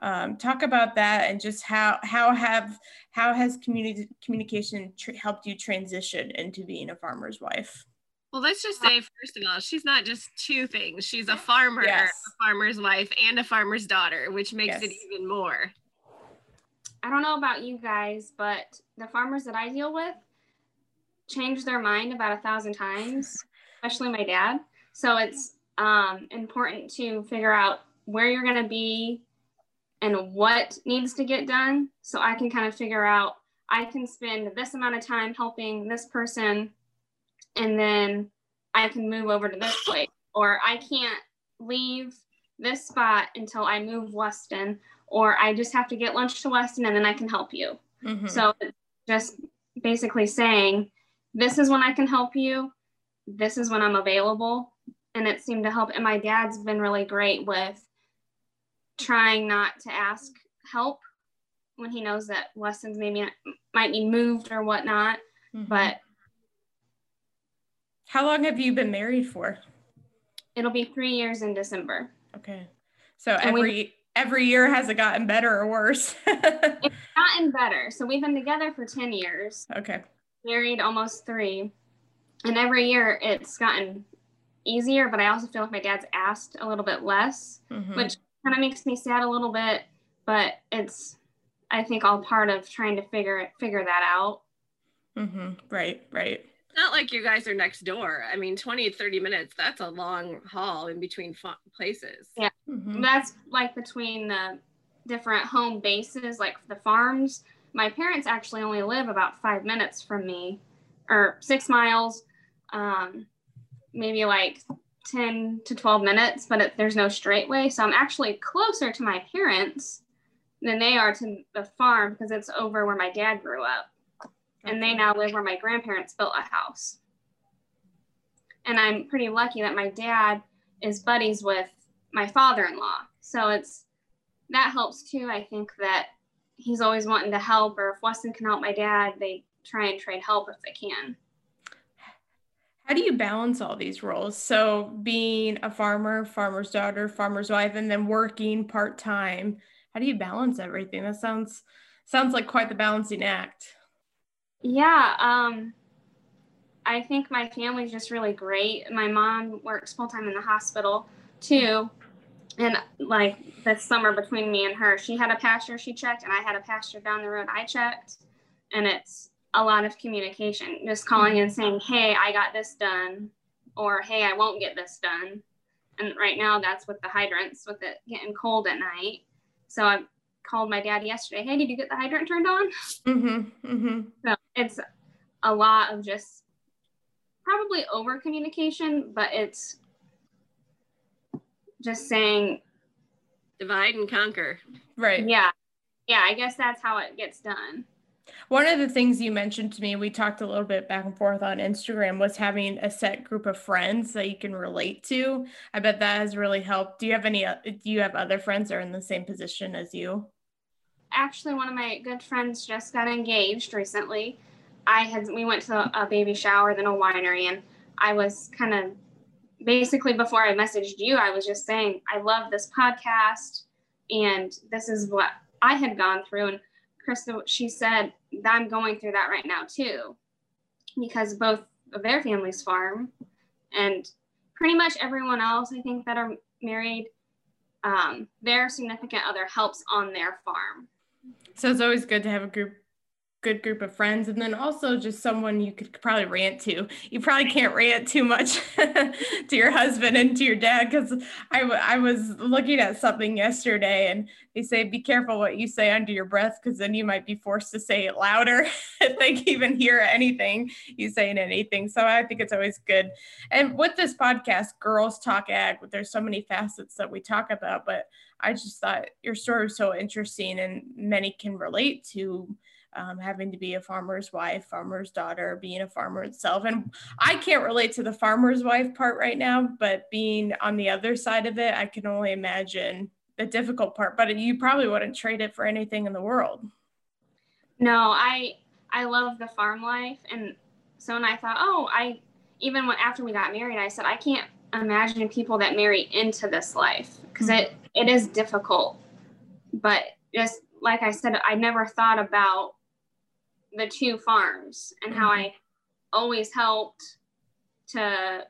Um, 0.01 0.37
talk 0.37 0.63
about 0.63 0.95
that 0.95 1.29
and 1.29 1.41
just 1.41 1.61
how 1.61 1.99
how 2.03 2.33
have 2.33 2.79
how 3.11 3.33
has 3.33 3.57
community 3.57 4.07
communication 4.23 4.93
tr- 4.97 5.11
helped 5.21 5.45
you 5.45 5.57
transition 5.57 6.31
into 6.31 6.63
being 6.63 6.89
a 6.89 6.95
farmer's 6.95 7.41
wife? 7.41 7.83
Well, 8.31 8.41
let's 8.43 8.61
just 8.61 8.81
say, 8.81 9.01
first 9.01 9.37
of 9.37 9.43
all, 9.47 9.59
she's 9.59 9.83
not 9.83 10.05
just 10.05 10.29
two 10.37 10.67
things. 10.67 11.03
She's 11.03 11.29
a 11.29 11.37
farmer, 11.37 11.83
yes. 11.83 12.11
a 12.11 12.45
farmer's 12.45 12.79
wife, 12.79 13.11
and 13.27 13.39
a 13.39 13.43
farmer's 13.43 13.87
daughter, 13.87 14.29
which 14.31 14.53
makes 14.53 14.81
yes. 14.81 14.83
it 14.83 14.91
even 15.07 15.27
more. 15.27 15.71
I 17.01 17.09
don't 17.09 17.21
know 17.21 17.37
about 17.37 17.63
you 17.63 17.77
guys, 17.77 18.31
but 18.37 18.79
the 18.97 19.07
farmers 19.07 19.45
that 19.45 19.55
I 19.55 19.69
deal 19.69 19.93
with 19.93 20.15
change 21.27 21.63
their 21.63 21.79
mind 21.79 22.13
about 22.13 22.37
a 22.37 22.41
thousand 22.41 22.73
times, 22.73 23.35
especially 23.75 24.09
my 24.09 24.23
dad. 24.23 24.59
So 24.93 25.17
it's 25.17 25.53
um, 25.77 26.27
important 26.31 26.93
to 26.95 27.23
figure 27.23 27.53
out 27.53 27.79
where 28.05 28.29
you're 28.29 28.43
going 28.43 28.61
to 28.61 28.69
be 28.69 29.21
and 30.01 30.33
what 30.33 30.77
needs 30.85 31.13
to 31.15 31.23
get 31.23 31.47
done. 31.47 31.89
So 32.01 32.19
I 32.19 32.35
can 32.35 32.49
kind 32.49 32.67
of 32.67 32.75
figure 32.75 33.05
out 33.05 33.37
I 33.69 33.85
can 33.85 34.07
spend 34.07 34.51
this 34.55 34.73
amount 34.73 34.95
of 34.95 35.05
time 35.05 35.33
helping 35.33 35.87
this 35.87 36.05
person 36.07 36.71
and 37.59 37.77
then 37.77 38.31
I 38.73 38.87
can 38.87 39.09
move 39.09 39.29
over 39.29 39.49
to 39.49 39.59
this 39.59 39.83
place, 39.83 40.07
or 40.33 40.59
I 40.65 40.77
can't 40.77 41.19
leave 41.59 42.15
this 42.57 42.87
spot 42.87 43.27
until 43.35 43.63
I 43.63 43.83
move 43.83 44.13
Weston, 44.13 44.79
or 45.07 45.37
I 45.37 45.53
just 45.53 45.73
have 45.73 45.87
to 45.89 45.95
get 45.95 46.15
lunch 46.15 46.41
to 46.41 46.49
Weston 46.49 46.85
and 46.85 46.95
then 46.95 47.05
I 47.05 47.13
can 47.13 47.29
help 47.29 47.53
you. 47.53 47.77
Mm-hmm. 48.03 48.27
So 48.27 48.53
just 49.07 49.35
basically 49.81 50.27
saying, 50.27 50.89
this 51.33 51.57
is 51.57 51.69
when 51.69 51.83
I 51.83 51.93
can 51.93 52.07
help 52.07 52.35
you, 52.35 52.71
this 53.27 53.57
is 53.57 53.69
when 53.69 53.81
I'm 53.81 53.95
available. 53.95 54.73
And 55.15 55.27
it 55.27 55.41
seemed 55.41 55.63
to 55.63 55.71
help. 55.71 55.89
And 55.93 56.03
my 56.03 56.17
dad's 56.17 56.59
been 56.59 56.79
really 56.79 57.05
great 57.05 57.45
with 57.45 57.83
trying 58.99 59.47
not 59.47 59.79
to 59.81 59.91
ask 59.91 60.31
help 60.71 60.99
when 61.77 61.91
he 61.91 62.01
knows 62.01 62.27
that 62.27 62.47
Weston's 62.55 62.97
maybe 62.97 63.25
might 63.73 63.91
be 63.91 64.05
moved 64.05 64.51
or 64.51 64.63
whatnot. 64.63 65.17
Mm-hmm. 65.55 65.65
But 65.65 65.97
how 68.09 68.25
long 68.25 68.43
have 68.45 68.59
you 68.59 68.73
been 68.73 68.89
married 68.89 69.27
for? 69.27 69.59
It'll 70.55 70.71
be 70.71 70.85
three 70.85 71.13
years 71.13 71.43
in 71.43 71.53
December. 71.53 72.09
Okay. 72.35 72.65
So 73.17 73.33
and 73.33 73.49
every 73.49 73.71
we, 73.71 73.93
every 74.15 74.45
year 74.45 74.73
has 74.73 74.89
it 74.89 74.95
gotten 74.95 75.27
better 75.27 75.59
or 75.59 75.67
worse? 75.67 76.15
it's 76.25 76.95
gotten 77.15 77.51
better. 77.51 77.91
So 77.91 78.07
we've 78.07 78.23
been 78.23 78.33
together 78.33 78.73
for 78.73 78.83
10 78.83 79.13
years. 79.13 79.67
Okay. 79.77 80.01
Married 80.43 80.81
almost 80.81 81.27
three. 81.27 81.71
And 82.45 82.57
every 82.57 82.89
year 82.89 83.19
it's 83.21 83.59
gotten 83.59 84.03
easier, 84.65 85.07
but 85.07 85.19
I 85.19 85.27
also 85.27 85.45
feel 85.45 85.61
like 85.61 85.71
my 85.71 85.79
dad's 85.79 86.05
asked 86.11 86.57
a 86.59 86.67
little 86.67 86.85
bit 86.85 87.03
less, 87.03 87.61
mm-hmm. 87.69 87.95
which 87.95 88.15
kind 88.43 88.55
of 88.55 88.59
makes 88.59 88.87
me 88.87 88.95
sad 88.95 89.21
a 89.21 89.29
little 89.29 89.51
bit, 89.51 89.83
but 90.25 90.53
it's 90.71 91.15
I 91.69 91.83
think 91.83 92.03
all 92.03 92.23
part 92.23 92.49
of 92.49 92.67
trying 92.67 92.95
to 92.95 93.03
figure 93.03 93.37
it 93.37 93.51
figure 93.59 93.85
that 93.85 94.01
out. 94.03 94.41
Mm-hmm. 95.15 95.49
Right, 95.69 96.07
right 96.11 96.48
not 96.75 96.91
like 96.91 97.11
you 97.11 97.23
guys 97.23 97.47
are 97.47 97.53
next 97.53 97.81
door. 97.81 98.23
I 98.31 98.35
mean, 98.35 98.55
20, 98.55 98.89
30 98.91 99.19
minutes, 99.19 99.53
that's 99.57 99.81
a 99.81 99.89
long 99.89 100.39
haul 100.49 100.87
in 100.87 100.99
between 100.99 101.35
places. 101.75 102.27
Yeah. 102.37 102.49
Mm-hmm. 102.69 103.01
That's 103.01 103.33
like 103.49 103.75
between 103.75 104.27
the 104.27 104.59
different 105.07 105.45
home 105.45 105.79
bases, 105.79 106.39
like 106.39 106.55
the 106.67 106.75
farms. 106.77 107.43
My 107.73 107.89
parents 107.89 108.27
actually 108.27 108.61
only 108.61 108.81
live 108.81 109.09
about 109.09 109.41
five 109.41 109.63
minutes 109.63 110.01
from 110.01 110.25
me 110.25 110.59
or 111.09 111.37
six 111.39 111.69
miles, 111.69 112.23
um, 112.71 113.25
maybe 113.93 114.25
like 114.25 114.61
10 115.07 115.61
to 115.65 115.75
12 115.75 116.01
minutes, 116.01 116.45
but 116.47 116.61
it, 116.61 116.73
there's 116.77 116.95
no 116.95 117.09
straight 117.09 117.49
way. 117.49 117.69
So 117.69 117.83
I'm 117.83 117.93
actually 117.93 118.33
closer 118.33 118.91
to 118.91 119.03
my 119.03 119.23
parents 119.31 120.03
than 120.61 120.77
they 120.77 120.97
are 120.97 121.13
to 121.15 121.43
the 121.53 121.63
farm 121.77 122.13
because 122.13 122.31
it's 122.31 122.49
over 122.57 122.85
where 122.85 122.95
my 122.95 123.11
dad 123.11 123.41
grew 123.41 123.63
up 123.63 123.87
and 124.65 124.81
they 124.81 124.93
now 124.93 125.15
live 125.15 125.33
where 125.33 125.43
my 125.43 125.57
grandparents 125.57 126.13
built 126.13 126.33
a 126.37 126.41
house. 126.41 126.97
And 128.65 128.79
I'm 128.79 129.07
pretty 129.07 129.29
lucky 129.29 129.61
that 129.61 129.75
my 129.75 129.89
dad 129.89 130.41
is 130.81 130.99
buddies 130.99 131.43
with 131.43 131.67
my 132.13 132.27
father-in-law. 132.27 133.07
So 133.21 133.49
it's 133.49 133.85
that 134.49 134.71
helps 134.71 135.03
too. 135.03 135.29
I 135.31 135.43
think 135.43 135.71
that 135.79 136.07
he's 136.55 136.81
always 136.81 137.05
wanting 137.05 137.31
to 137.31 137.39
help, 137.39 137.77
or 137.77 137.91
if 137.91 138.01
Weston 138.01 138.33
can 138.33 138.45
help 138.45 138.61
my 138.61 138.73
dad, 138.73 139.13
they 139.19 139.45
try 139.63 139.87
and 139.87 139.99
trade 139.99 140.21
help 140.23 140.49
if 140.49 140.57
they 140.65 140.71
can. 140.71 141.15
How 142.83 142.95
do 142.95 143.01
you 143.01 143.13
balance 143.13 143.61
all 143.61 143.75
these 143.75 144.01
roles? 144.01 144.35
So 144.35 144.97
being 145.03 145.59
a 145.61 145.69
farmer, 145.69 146.25
farmer's 146.25 146.71
daughter, 146.71 147.07
farmer's 147.07 147.51
wife, 147.51 147.75
and 147.75 147.89
then 147.89 148.07
working 148.07 148.65
part 148.65 148.97
time. 148.97 149.57
How 149.93 149.99
do 149.99 150.07
you 150.07 150.15
balance 150.15 150.57
everything? 150.57 151.03
That 151.03 151.15
sounds 151.15 151.63
sounds 152.05 152.33
like 152.33 152.47
quite 152.47 152.67
the 152.67 152.75
balancing 152.75 153.23
act. 153.23 153.75
Yeah, 154.61 155.15
um, 155.19 155.73
I 156.85 157.01
think 157.01 157.29
my 157.29 157.47
family's 157.49 157.91
just 157.91 158.11
really 158.11 158.33
great. 158.33 158.91
My 158.91 159.07
mom 159.07 159.61
works 159.63 159.93
full 159.93 160.07
time 160.07 160.27
in 160.27 160.33
the 160.33 160.41
hospital 160.41 161.07
too. 161.39 161.89
And 162.57 162.75
like 162.99 163.37
the 163.63 163.75
summer 163.75 164.11
between 164.11 164.51
me 164.51 164.65
and 164.65 164.75
her, 164.75 164.97
she 164.97 165.15
had 165.15 165.31
a 165.31 165.35
pasture 165.35 165.77
she 165.77 165.93
checked, 165.93 166.23
and 166.23 166.33
I 166.33 166.41
had 166.41 166.55
a 166.55 166.61
pasture 166.61 166.99
down 166.99 167.21
the 167.21 167.29
road 167.29 167.47
I 167.53 167.63
checked. 167.63 168.17
And 168.73 168.85
it's 168.85 169.29
a 169.53 169.63
lot 169.63 169.85
of 169.85 169.97
communication, 169.97 170.79
just 170.85 171.05
calling 171.05 171.39
and 171.39 171.51
saying, 171.51 171.79
Hey, 171.87 172.15
I 172.15 172.31
got 172.33 172.53
this 172.53 172.75
done, 172.75 173.29
or 173.77 174.01
Hey, 174.01 174.23
I 174.23 174.33
won't 174.33 174.59
get 174.59 174.75
this 174.75 174.99
done. 175.01 175.41
And 175.99 176.13
right 176.17 176.37
now, 176.37 176.59
that's 176.59 176.87
with 176.87 176.99
the 177.01 177.09
hydrants, 177.09 177.65
with 177.67 177.81
it 177.81 177.99
getting 178.07 178.33
cold 178.33 178.67
at 178.67 178.79
night. 178.79 179.21
So 179.67 179.83
I 179.83 179.99
called 180.43 180.69
my 180.69 180.81
dad 180.81 181.05
yesterday. 181.05 181.43
Hey, 181.43 181.57
did 181.57 181.69
you 181.69 181.77
get 181.77 181.89
the 181.89 181.95
hydrant 181.95 182.27
turned 182.27 182.47
on? 182.47 182.69
Mm-hmm, 183.05 183.67
mm-hmm. 183.67 183.99
So 184.25 184.35
it's 184.55 184.79
a 185.43 185.53
lot 185.53 185.93
of 185.93 186.03
just 186.03 186.43
probably 187.43 187.85
over 187.91 188.19
communication, 188.19 189.11
but 189.13 189.29
it's 189.31 189.77
just 191.83 192.07
saying 192.07 192.61
divide 193.59 193.95
and 193.95 194.09
conquer. 194.09 194.59
Right. 194.97 195.27
Yeah. 195.27 195.51
Yeah, 196.07 196.21
I 196.23 196.33
guess 196.33 196.55
that's 196.55 196.81
how 196.81 196.97
it 196.97 197.15
gets 197.17 197.39
done. 197.39 197.85
One 198.47 198.65
of 198.65 198.79
the 198.79 198.89
things 198.89 199.21
you 199.21 199.31
mentioned 199.31 199.73
to 199.73 199.81
me, 199.81 199.95
we 199.95 200.09
talked 200.09 200.41
a 200.41 200.47
little 200.47 200.63
bit 200.63 200.87
back 200.87 201.05
and 201.05 201.17
forth 201.17 201.43
on 201.43 201.57
Instagram, 201.57 202.19
was 202.19 202.37
having 202.37 202.77
a 202.79 202.89
set 202.89 203.23
group 203.23 203.45
of 203.45 203.57
friends 203.57 204.13
that 204.13 204.29
you 204.29 204.35
can 204.35 204.55
relate 204.55 205.03
to. 205.03 205.45
I 205.73 205.79
bet 205.79 205.99
that 205.99 206.19
has 206.19 206.37
really 206.37 206.61
helped. 206.61 206.99
Do 206.99 207.07
you 207.07 207.13
have 207.13 207.25
any, 207.25 207.45
do 207.63 207.77
you 207.83 208.01
have 208.01 208.15
other 208.15 208.39
friends 208.39 208.69
that 208.69 208.75
are 208.75 208.81
in 208.81 208.91
the 208.91 209.01
same 209.01 209.25
position 209.25 209.75
as 209.75 209.93
you? 209.93 210.25
Actually, 211.11 211.55
one 211.55 211.67
of 211.67 211.75
my 211.75 211.99
good 211.99 212.21
friends 212.21 212.65
just 212.65 212.93
got 212.93 213.07
engaged 213.07 213.73
recently. 213.73 214.39
I 214.85 215.01
had, 215.01 215.27
we 215.27 215.45
went 215.45 215.63
to 215.63 215.91
a 215.99 216.05
baby 216.05 216.33
shower, 216.33 216.73
then 216.75 216.85
a 216.85 216.91
winery, 216.91 217.49
and 217.49 217.61
I 217.97 218.13
was 218.13 218.49
kind 218.57 218.73
of 218.73 218.91
basically 219.63 220.13
before 220.13 220.43
I 220.43 220.55
messaged 220.55 220.95
you, 220.97 221.15
I 221.15 221.31
was 221.31 221.45
just 221.45 221.65
saying, 221.65 222.01
I 222.13 222.19
love 222.19 222.51
this 222.51 222.69
podcast 222.77 223.63
and 224.09 224.51
this 224.71 224.89
is 224.89 225.09
what 225.09 225.31
I 225.61 225.75
had 225.75 225.97
gone 225.97 226.23
through. 226.27 226.47
And 226.47 226.59
Krista, 227.09 227.41
she 227.45 227.69
said, 227.69 228.13
that 228.43 228.53
I'm 228.53 228.67
going 228.67 228.99
through 228.99 229.13
that 229.13 229.29
right 229.29 229.45
now 229.45 229.63
too, 229.67 230.15
because 230.99 231.33
both 231.33 231.61
of 231.93 232.03
their 232.03 232.21
families 232.21 232.61
farm 232.61 233.09
and 233.77 234.09
pretty 234.55 234.75
much 234.75 234.93
everyone 235.01 235.41
else, 235.41 235.71
I 235.75 235.81
think, 235.81 236.05
that 236.05 236.17
are 236.17 236.35
married, 236.61 237.07
um, 237.83 238.27
their 238.41 238.69
significant 238.69 239.23
other 239.27 239.47
helps 239.47 239.83
on 239.91 240.13
their 240.13 240.39
farm. 240.45 240.87
So 241.55 241.71
it's 241.71 241.81
always 241.81 242.05
good 242.05 242.23
to 242.23 242.29
have 242.29 242.43
a 242.43 242.47
group 242.47 242.73
good 243.41 243.61
group 243.61 243.81
of 243.81 243.95
friends 243.95 244.27
and 244.27 244.41
then 244.41 244.53
also 244.53 244.97
just 244.97 245.21
someone 245.21 245.61
you 245.61 245.71
could 245.71 245.91
probably 246.01 246.25
rant 246.25 246.59
to. 246.61 246.87
You 247.09 247.21
probably 247.21 247.49
can't 247.49 247.73
rant 247.73 248.07
too 248.07 248.25
much 248.25 248.59
to 248.75 249.55
your 249.55 249.71
husband 249.71 250.17
and 250.17 250.35
to 250.35 250.43
your 250.43 250.57
dad 250.57 250.89
because 250.89 251.13
I, 251.51 251.61
w- 251.61 251.79
I 251.81 251.97
was 251.99 252.35
looking 252.37 252.79
at 252.79 252.99
something 252.99 253.37
yesterday 253.37 254.11
and 254.11 254.27
they 254.53 254.63
say 254.63 254.83
be 254.83 254.99
careful 254.99 255.39
what 255.39 255.57
you 255.57 255.67
say 255.67 255.91
under 255.91 256.11
your 256.11 256.25
breath 256.25 256.59
because 256.61 256.77
then 256.77 256.93
you 256.93 257.05
might 257.05 257.25
be 257.25 257.35
forced 257.35 257.71
to 257.71 257.79
say 257.79 258.07
it 258.07 258.17
louder 258.17 258.67
if 259.01 259.17
they 259.17 259.29
even 259.49 259.79
hear 259.79 259.99
anything 259.99 260.69
you 260.97 261.09
saying 261.09 261.37
anything. 261.37 261.87
So 261.87 262.05
i 262.05 262.23
think 262.23 262.41
it's 262.41 262.53
always 262.53 262.79
good. 262.79 263.11
And 263.51 263.77
with 263.77 263.95
this 263.95 264.15
podcast 264.15 264.79
girls 264.79 265.19
talk 265.19 265.49
ag 265.49 265.77
there's 265.91 266.11
so 266.11 266.19
many 266.21 266.41
facets 266.41 266.95
that 266.95 267.09
we 267.09 267.19
talk 267.19 267.51
about 267.51 267.85
but 267.85 268.07
i 268.39 268.51
just 268.51 268.79
thought 268.79 269.05
your 269.23 269.35
story 269.35 269.63
was 269.63 269.77
so 269.77 269.95
interesting 269.95 270.59
and 270.59 270.83
many 270.95 271.35
can 271.39 271.57
relate 271.57 272.03
to 272.03 272.47
um, 272.95 273.17
having 273.17 273.51
to 273.51 273.57
be 273.57 273.75
a 273.75 273.81
farmer's 273.81 274.33
wife, 274.33 274.65
farmer's 274.65 275.11
daughter, 275.11 275.57
being 275.61 275.81
a 275.81 275.87
farmer 275.87 276.23
itself. 276.23 276.65
And 276.65 276.93
I 277.19 277.35
can't 277.35 277.63
relate 277.63 277.93
to 277.93 278.03
the 278.03 278.13
farmer's 278.13 278.63
wife 278.63 278.95
part 278.95 279.17
right 279.17 279.37
now, 279.37 279.69
but 279.79 280.09
being 280.11 280.53
on 280.61 280.77
the 280.77 280.89
other 280.89 281.15
side 281.15 281.45
of 281.45 281.57
it, 281.57 281.73
I 281.73 281.85
can 281.85 282.07
only 282.07 282.31
imagine 282.31 283.09
the 283.37 283.45
difficult 283.45 283.95
part. 283.95 284.17
But 284.17 284.35
you 284.37 284.57
probably 284.57 284.87
wouldn't 284.87 285.15
trade 285.15 285.41
it 285.41 285.55
for 285.55 285.65
anything 285.65 286.05
in 286.05 286.13
the 286.13 286.21
world. 286.21 286.65
No, 287.79 288.11
I 288.11 288.55
I 288.91 289.05
love 289.05 289.37
the 289.39 289.47
farm 289.47 289.81
life, 289.81 290.17
and 290.31 290.55
so 290.97 291.13
when 291.13 291.23
I 291.23 291.37
thought, 291.37 291.57
oh, 291.59 291.87
I 291.91 292.19
even 292.59 292.87
when 292.87 292.97
after 292.97 293.23
we 293.23 293.31
got 293.31 293.53
married, 293.53 293.77
I 293.77 293.87
said 293.87 294.05
I 294.05 294.17
can't 294.17 294.47
imagine 294.73 295.27
people 295.29 295.57
that 295.59 295.75
marry 295.75 296.09
into 296.11 296.47
this 296.47 296.75
life 296.75 297.17
because 297.31 297.47
mm-hmm. 297.47 297.61
it 297.61 297.73
it 297.95 298.09
is 298.09 298.27
difficult. 298.27 299.01
But 299.73 300.03
just 300.35 300.61
like 300.81 301.01
I 301.01 301.11
said, 301.11 301.39
I 301.47 301.55
never 301.55 301.85
thought 301.85 302.19
about 302.19 302.73
the 303.73 303.87
two 303.87 304.17
farms 304.17 304.93
and 305.05 305.13
how 305.13 305.29
I 305.29 305.53
always 306.11 306.53
helped 306.53 307.17
to 307.89 308.45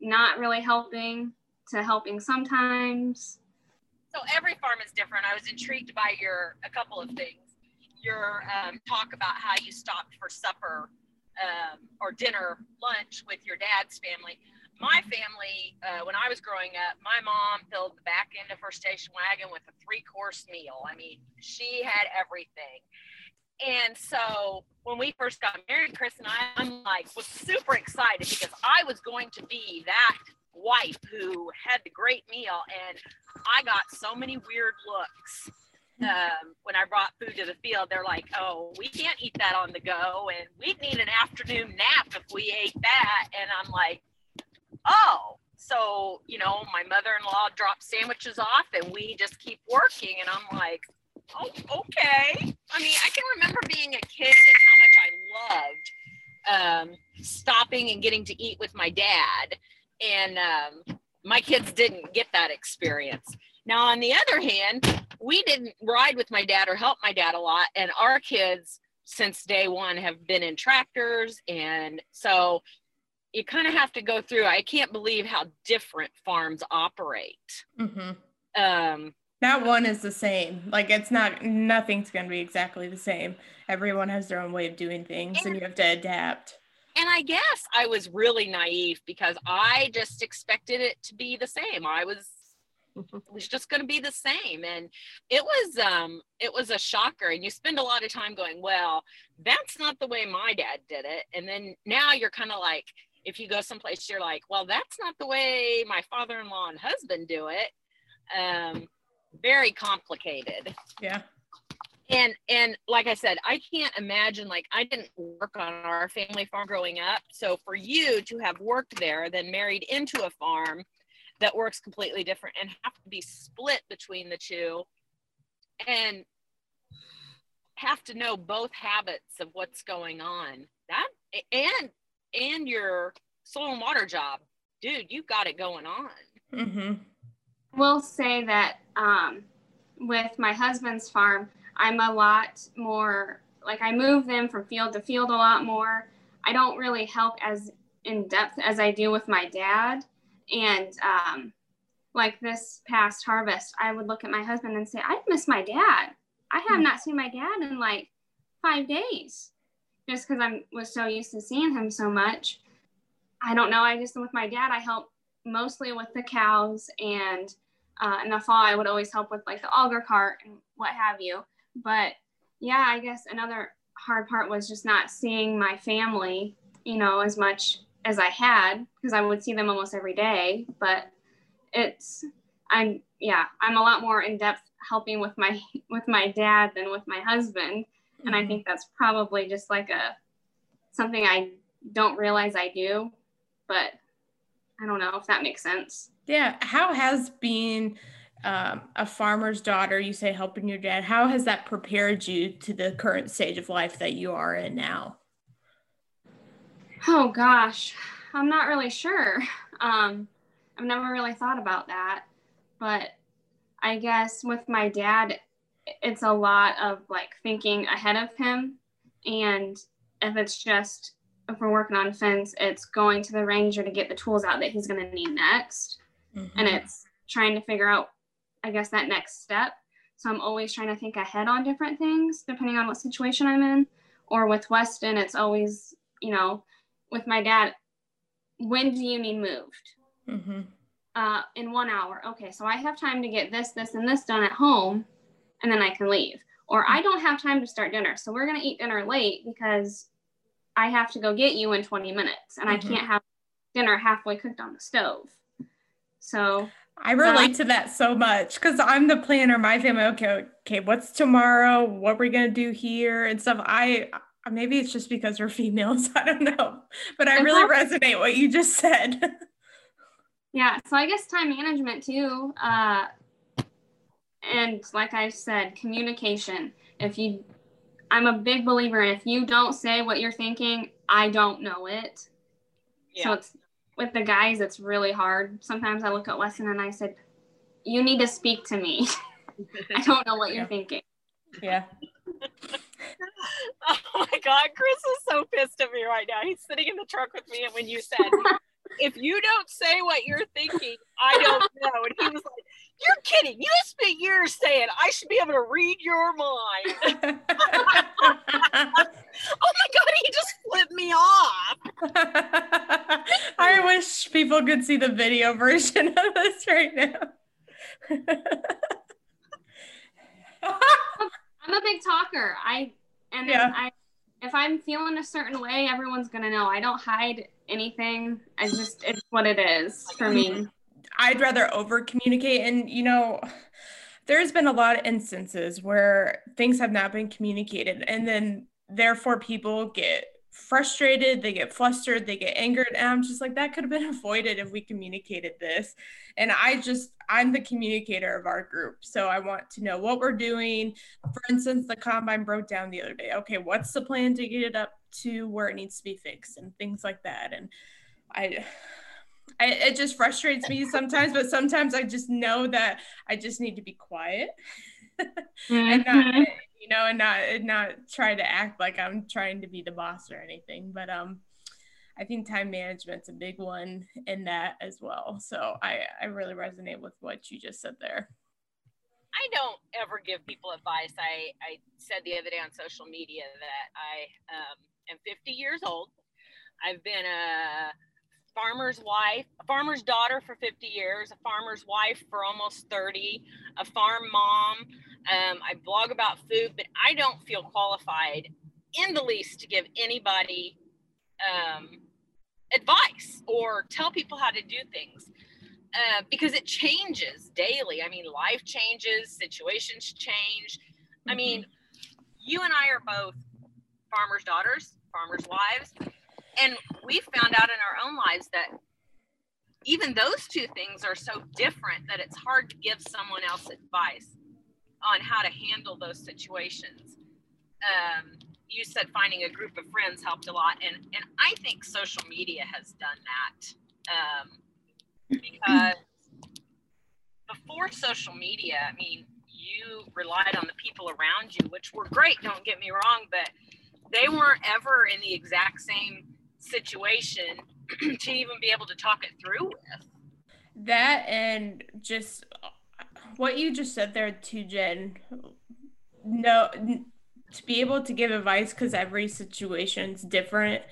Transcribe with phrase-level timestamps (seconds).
[0.00, 1.32] not really helping
[1.70, 3.38] to helping sometimes.
[4.14, 5.24] So every farm is different.
[5.24, 7.56] I was intrigued by your a couple of things.
[8.02, 10.90] Your um, talk about how you stopped for supper
[11.40, 14.38] um, or dinner, lunch with your dad's family.
[14.80, 18.58] My family, uh, when I was growing up, my mom filled the back end of
[18.60, 20.82] her station wagon with a three course meal.
[20.84, 22.82] I mean, she had everything.
[23.60, 28.28] And so when we first got married, Chris and I, I'm like, was super excited
[28.28, 30.16] because I was going to be that
[30.54, 32.60] wife who had the great meal.
[32.88, 32.98] And
[33.46, 35.50] I got so many weird looks
[36.02, 37.88] um, when I brought food to the field.
[37.90, 40.28] They're like, oh, we can't eat that on the go.
[40.36, 43.28] And we'd need an afternoon nap if we ate that.
[43.40, 44.02] And I'm like,
[44.86, 45.38] oh.
[45.56, 50.16] So, you know, my mother in law dropped sandwiches off and we just keep working.
[50.20, 50.82] And I'm like,
[51.38, 52.54] oh, okay.
[52.72, 55.90] I mean, I can remember being a kid and how much I loved
[56.50, 59.56] um, stopping and getting to eat with my dad.
[60.00, 63.36] And um, my kids didn't get that experience.
[63.64, 67.34] Now, on the other hand, we didn't ride with my dad or help my dad
[67.34, 67.66] a lot.
[67.76, 71.40] And our kids, since day one, have been in tractors.
[71.46, 72.62] And so
[73.32, 74.46] you kind of have to go through.
[74.46, 77.64] I can't believe how different farms operate.
[77.78, 78.62] Mm-hmm.
[78.62, 80.62] Um, not one is the same.
[80.70, 83.34] Like it's not nothing's going to be exactly the same.
[83.68, 86.58] Everyone has their own way of doing things and, and you have to adapt.
[86.96, 91.46] And I guess I was really naive because I just expected it to be the
[91.46, 91.86] same.
[91.86, 92.28] I was
[92.94, 94.90] it was just going to be the same and
[95.30, 98.60] it was um it was a shocker and you spend a lot of time going
[98.60, 99.02] well
[99.46, 102.84] that's not the way my dad did it and then now you're kind of like
[103.24, 107.26] if you go someplace you're like well that's not the way my father-in-law and husband
[107.26, 107.70] do it
[108.38, 108.86] um
[109.40, 110.74] very complicated.
[111.00, 111.22] Yeah.
[112.10, 116.44] And and like I said, I can't imagine like I didn't work on our family
[116.46, 117.22] farm growing up.
[117.32, 120.82] So for you to have worked there, then married into a farm
[121.40, 124.82] that works completely different and have to be split between the two
[125.86, 126.24] and
[127.76, 130.66] have to know both habits of what's going on.
[130.88, 131.08] That
[131.50, 131.90] and
[132.38, 134.40] and your soil and water job,
[134.82, 136.10] dude, you've got it going on.
[136.52, 136.92] Mm-hmm
[137.76, 139.44] will say that um,
[140.00, 145.00] with my husband's farm, I'm a lot more like I move them from field to
[145.00, 146.08] field a lot more.
[146.44, 147.72] I don't really help as
[148.04, 150.04] in depth as I do with my dad.
[150.52, 151.52] And um,
[152.14, 155.62] like this past harvest, I would look at my husband and say, I miss my
[155.62, 156.10] dad.
[156.50, 156.82] I have hmm.
[156.82, 158.08] not seen my dad in like
[158.60, 159.50] five days
[160.08, 162.60] just because I was so used to seeing him so much.
[163.42, 163.82] I don't know.
[163.82, 165.10] I just, with my dad, I help
[165.44, 167.54] mostly with the cows and
[168.00, 170.90] uh, in the fall i would always help with like the auger cart and what
[170.90, 171.44] have you.
[171.76, 172.12] But
[172.60, 177.36] yeah i guess another hard part was just not seeing my family you know as
[177.36, 180.66] much as i had because i would see them almost every day.
[180.80, 181.10] But
[181.72, 182.24] it's
[182.70, 186.90] i'm yeah i'm a lot more in depth helping with my with my dad than
[186.90, 187.84] with my husband.
[188.24, 190.16] And I think that's probably just like a
[190.92, 191.50] something I
[191.92, 193.10] don't realize I do,
[193.66, 193.92] but
[194.80, 196.10] I don't know if that makes sense.
[196.26, 196.56] Yeah.
[196.60, 197.98] How has being
[198.44, 202.72] um, a farmer's daughter, you say helping your dad, how has that prepared you to
[202.72, 205.18] the current stage of life that you are in now?
[207.06, 207.94] Oh gosh,
[208.34, 209.42] I'm not really sure.
[209.80, 210.28] Um,
[210.78, 212.24] I've never really thought about that,
[212.78, 213.10] but
[213.82, 215.40] I guess with my dad,
[216.02, 218.76] it's a lot of like thinking ahead of him.
[219.26, 219.76] And
[220.20, 221.12] if it's just,
[221.48, 224.44] if we're working on a fence, it's going to the ranger to get the tools
[224.44, 225.98] out that he's going to need next.
[226.36, 226.58] Mm-hmm.
[226.58, 228.08] And it's trying to figure out,
[228.64, 229.72] I guess, that next step.
[230.16, 233.62] So I'm always trying to think ahead on different things depending on what situation I'm
[233.62, 233.86] in.
[234.28, 236.64] Or with Weston, it's always, you know,
[237.10, 237.74] with my dad,
[238.58, 239.90] when do you need moved?
[240.28, 240.60] Mm-hmm.
[241.14, 242.22] Uh, in one hour.
[242.26, 245.04] Okay, so I have time to get this, this, and this done at home,
[245.62, 246.38] and then I can leave.
[246.68, 250.06] Or I don't have time to start dinner, so we're gonna eat dinner late because
[250.76, 252.86] I have to go get you in 20 minutes, and mm-hmm.
[252.86, 253.22] I can't have
[253.74, 255.28] dinner halfway cooked on the stove.
[256.20, 259.58] So I relate uh, to that so much because I'm the planner.
[259.58, 261.84] My family, okay, okay, what's tomorrow?
[261.84, 263.58] What we're gonna do here and stuff.
[263.60, 264.08] I
[264.50, 266.10] maybe it's just because we're females.
[266.14, 266.78] I don't know,
[267.18, 269.20] but I really resonate what you just said.
[270.54, 272.52] Yeah, so I guess time management too.
[272.62, 273.06] Uh,
[274.42, 276.72] and like I said, communication.
[277.00, 277.44] If you,
[278.12, 279.00] I'm a big believer.
[279.00, 282.28] If you don't say what you're thinking, I don't know it.
[283.14, 283.24] Yeah.
[283.24, 283.56] So it's
[283.96, 285.64] with the guys, it's really hard.
[285.64, 287.16] Sometimes I look at Weston and I said,
[287.84, 289.08] "You need to speak to me.
[289.96, 291.00] I don't know what you're thinking."
[291.62, 291.84] Yeah.
[293.88, 296.40] oh my God, Chris is so pissed at me right now.
[296.42, 298.30] He's sitting in the truck with me, and when you said
[298.98, 302.04] if you don't say what you're thinking, I don't know.
[302.04, 302.61] And he was like,
[303.06, 303.60] You're kidding.
[303.60, 306.96] You spent years saying I should be able to read your mind.
[308.24, 311.76] oh my God, he just flipped me off.
[313.58, 317.14] I wish people could see the video version of this right now.
[321.64, 322.56] I'm a big talker.
[322.64, 322.92] I
[323.32, 323.72] and yeah.
[323.74, 323.90] I
[324.42, 326.66] if I'm feeling a certain way, everyone's gonna know.
[326.66, 328.40] I don't hide anything.
[328.58, 330.68] I just it's what it is for me.
[331.18, 333.40] I'd rather over communicate and you know
[334.26, 339.38] there's been a lot of instances where things have not been communicated and then therefore
[339.38, 342.88] people get frustrated, they get flustered, they get angered.
[342.94, 345.94] And I'm just like, that could have been avoided if we communicated this.
[346.36, 348.98] And I just, I'm the communicator of our group.
[349.00, 350.94] So I want to know what we're doing.
[351.32, 353.32] For instance, the combine broke down the other day.
[353.34, 356.58] Okay, what's the plan to get it up to where it needs to be fixed
[356.58, 357.52] and things like that.
[357.54, 357.68] And
[358.34, 358.64] I,
[359.62, 363.76] I it just frustrates me sometimes, but sometimes I just know that I just need
[363.76, 364.50] to be quiet.
[365.20, 365.74] mm-hmm.
[365.74, 366.42] and not mm-hmm
[366.82, 369.92] you know, and not and not try to act like I'm trying to be the
[369.92, 370.90] boss or anything.
[370.92, 371.38] But um,
[372.18, 375.38] I think time management's a big one in that as well.
[375.38, 378.28] So I I really resonate with what you just said there.
[379.32, 381.14] I don't ever give people advice.
[381.16, 384.76] I I said the other day on social media that I um,
[385.08, 386.10] am 50 years old.
[386.84, 387.94] I've been a
[388.54, 393.42] farmer's wife, a farmer's daughter for 50 years, a farmer's wife for almost 30,
[393.78, 394.76] a farm mom.
[395.30, 398.48] Um, I blog about food, but I don't feel qualified
[398.94, 400.76] in the least to give anybody
[401.40, 401.88] um,
[402.74, 405.28] advice or tell people how to do things
[405.94, 408.02] uh, because it changes daily.
[408.02, 410.78] I mean, life changes, situations change.
[410.78, 411.30] Mm-hmm.
[411.30, 411.66] I mean,
[412.38, 413.34] you and I are both
[414.10, 416.12] farmers' daughters, farmers' wives,
[416.60, 418.78] and we found out in our own lives that
[419.84, 424.36] even those two things are so different that it's hard to give someone else advice
[425.02, 427.18] on how to handle those situations.
[427.82, 428.38] Um,
[428.68, 432.22] you said finding a group of friends helped a lot, and and I think social
[432.28, 433.74] media has done that
[434.12, 434.48] um,
[435.28, 435.94] because
[437.48, 442.36] before social media, I mean, you relied on the people around you, which were great.
[442.42, 443.50] Don't get me wrong, but
[444.12, 446.31] they weren't ever in the exact same
[446.62, 447.56] situation
[448.20, 450.08] to even be able to talk it through with.
[450.86, 452.44] That and just
[453.36, 455.16] what you just said there to Jen,
[456.24, 456.70] no,
[457.52, 460.82] to be able to give advice because every situation's different.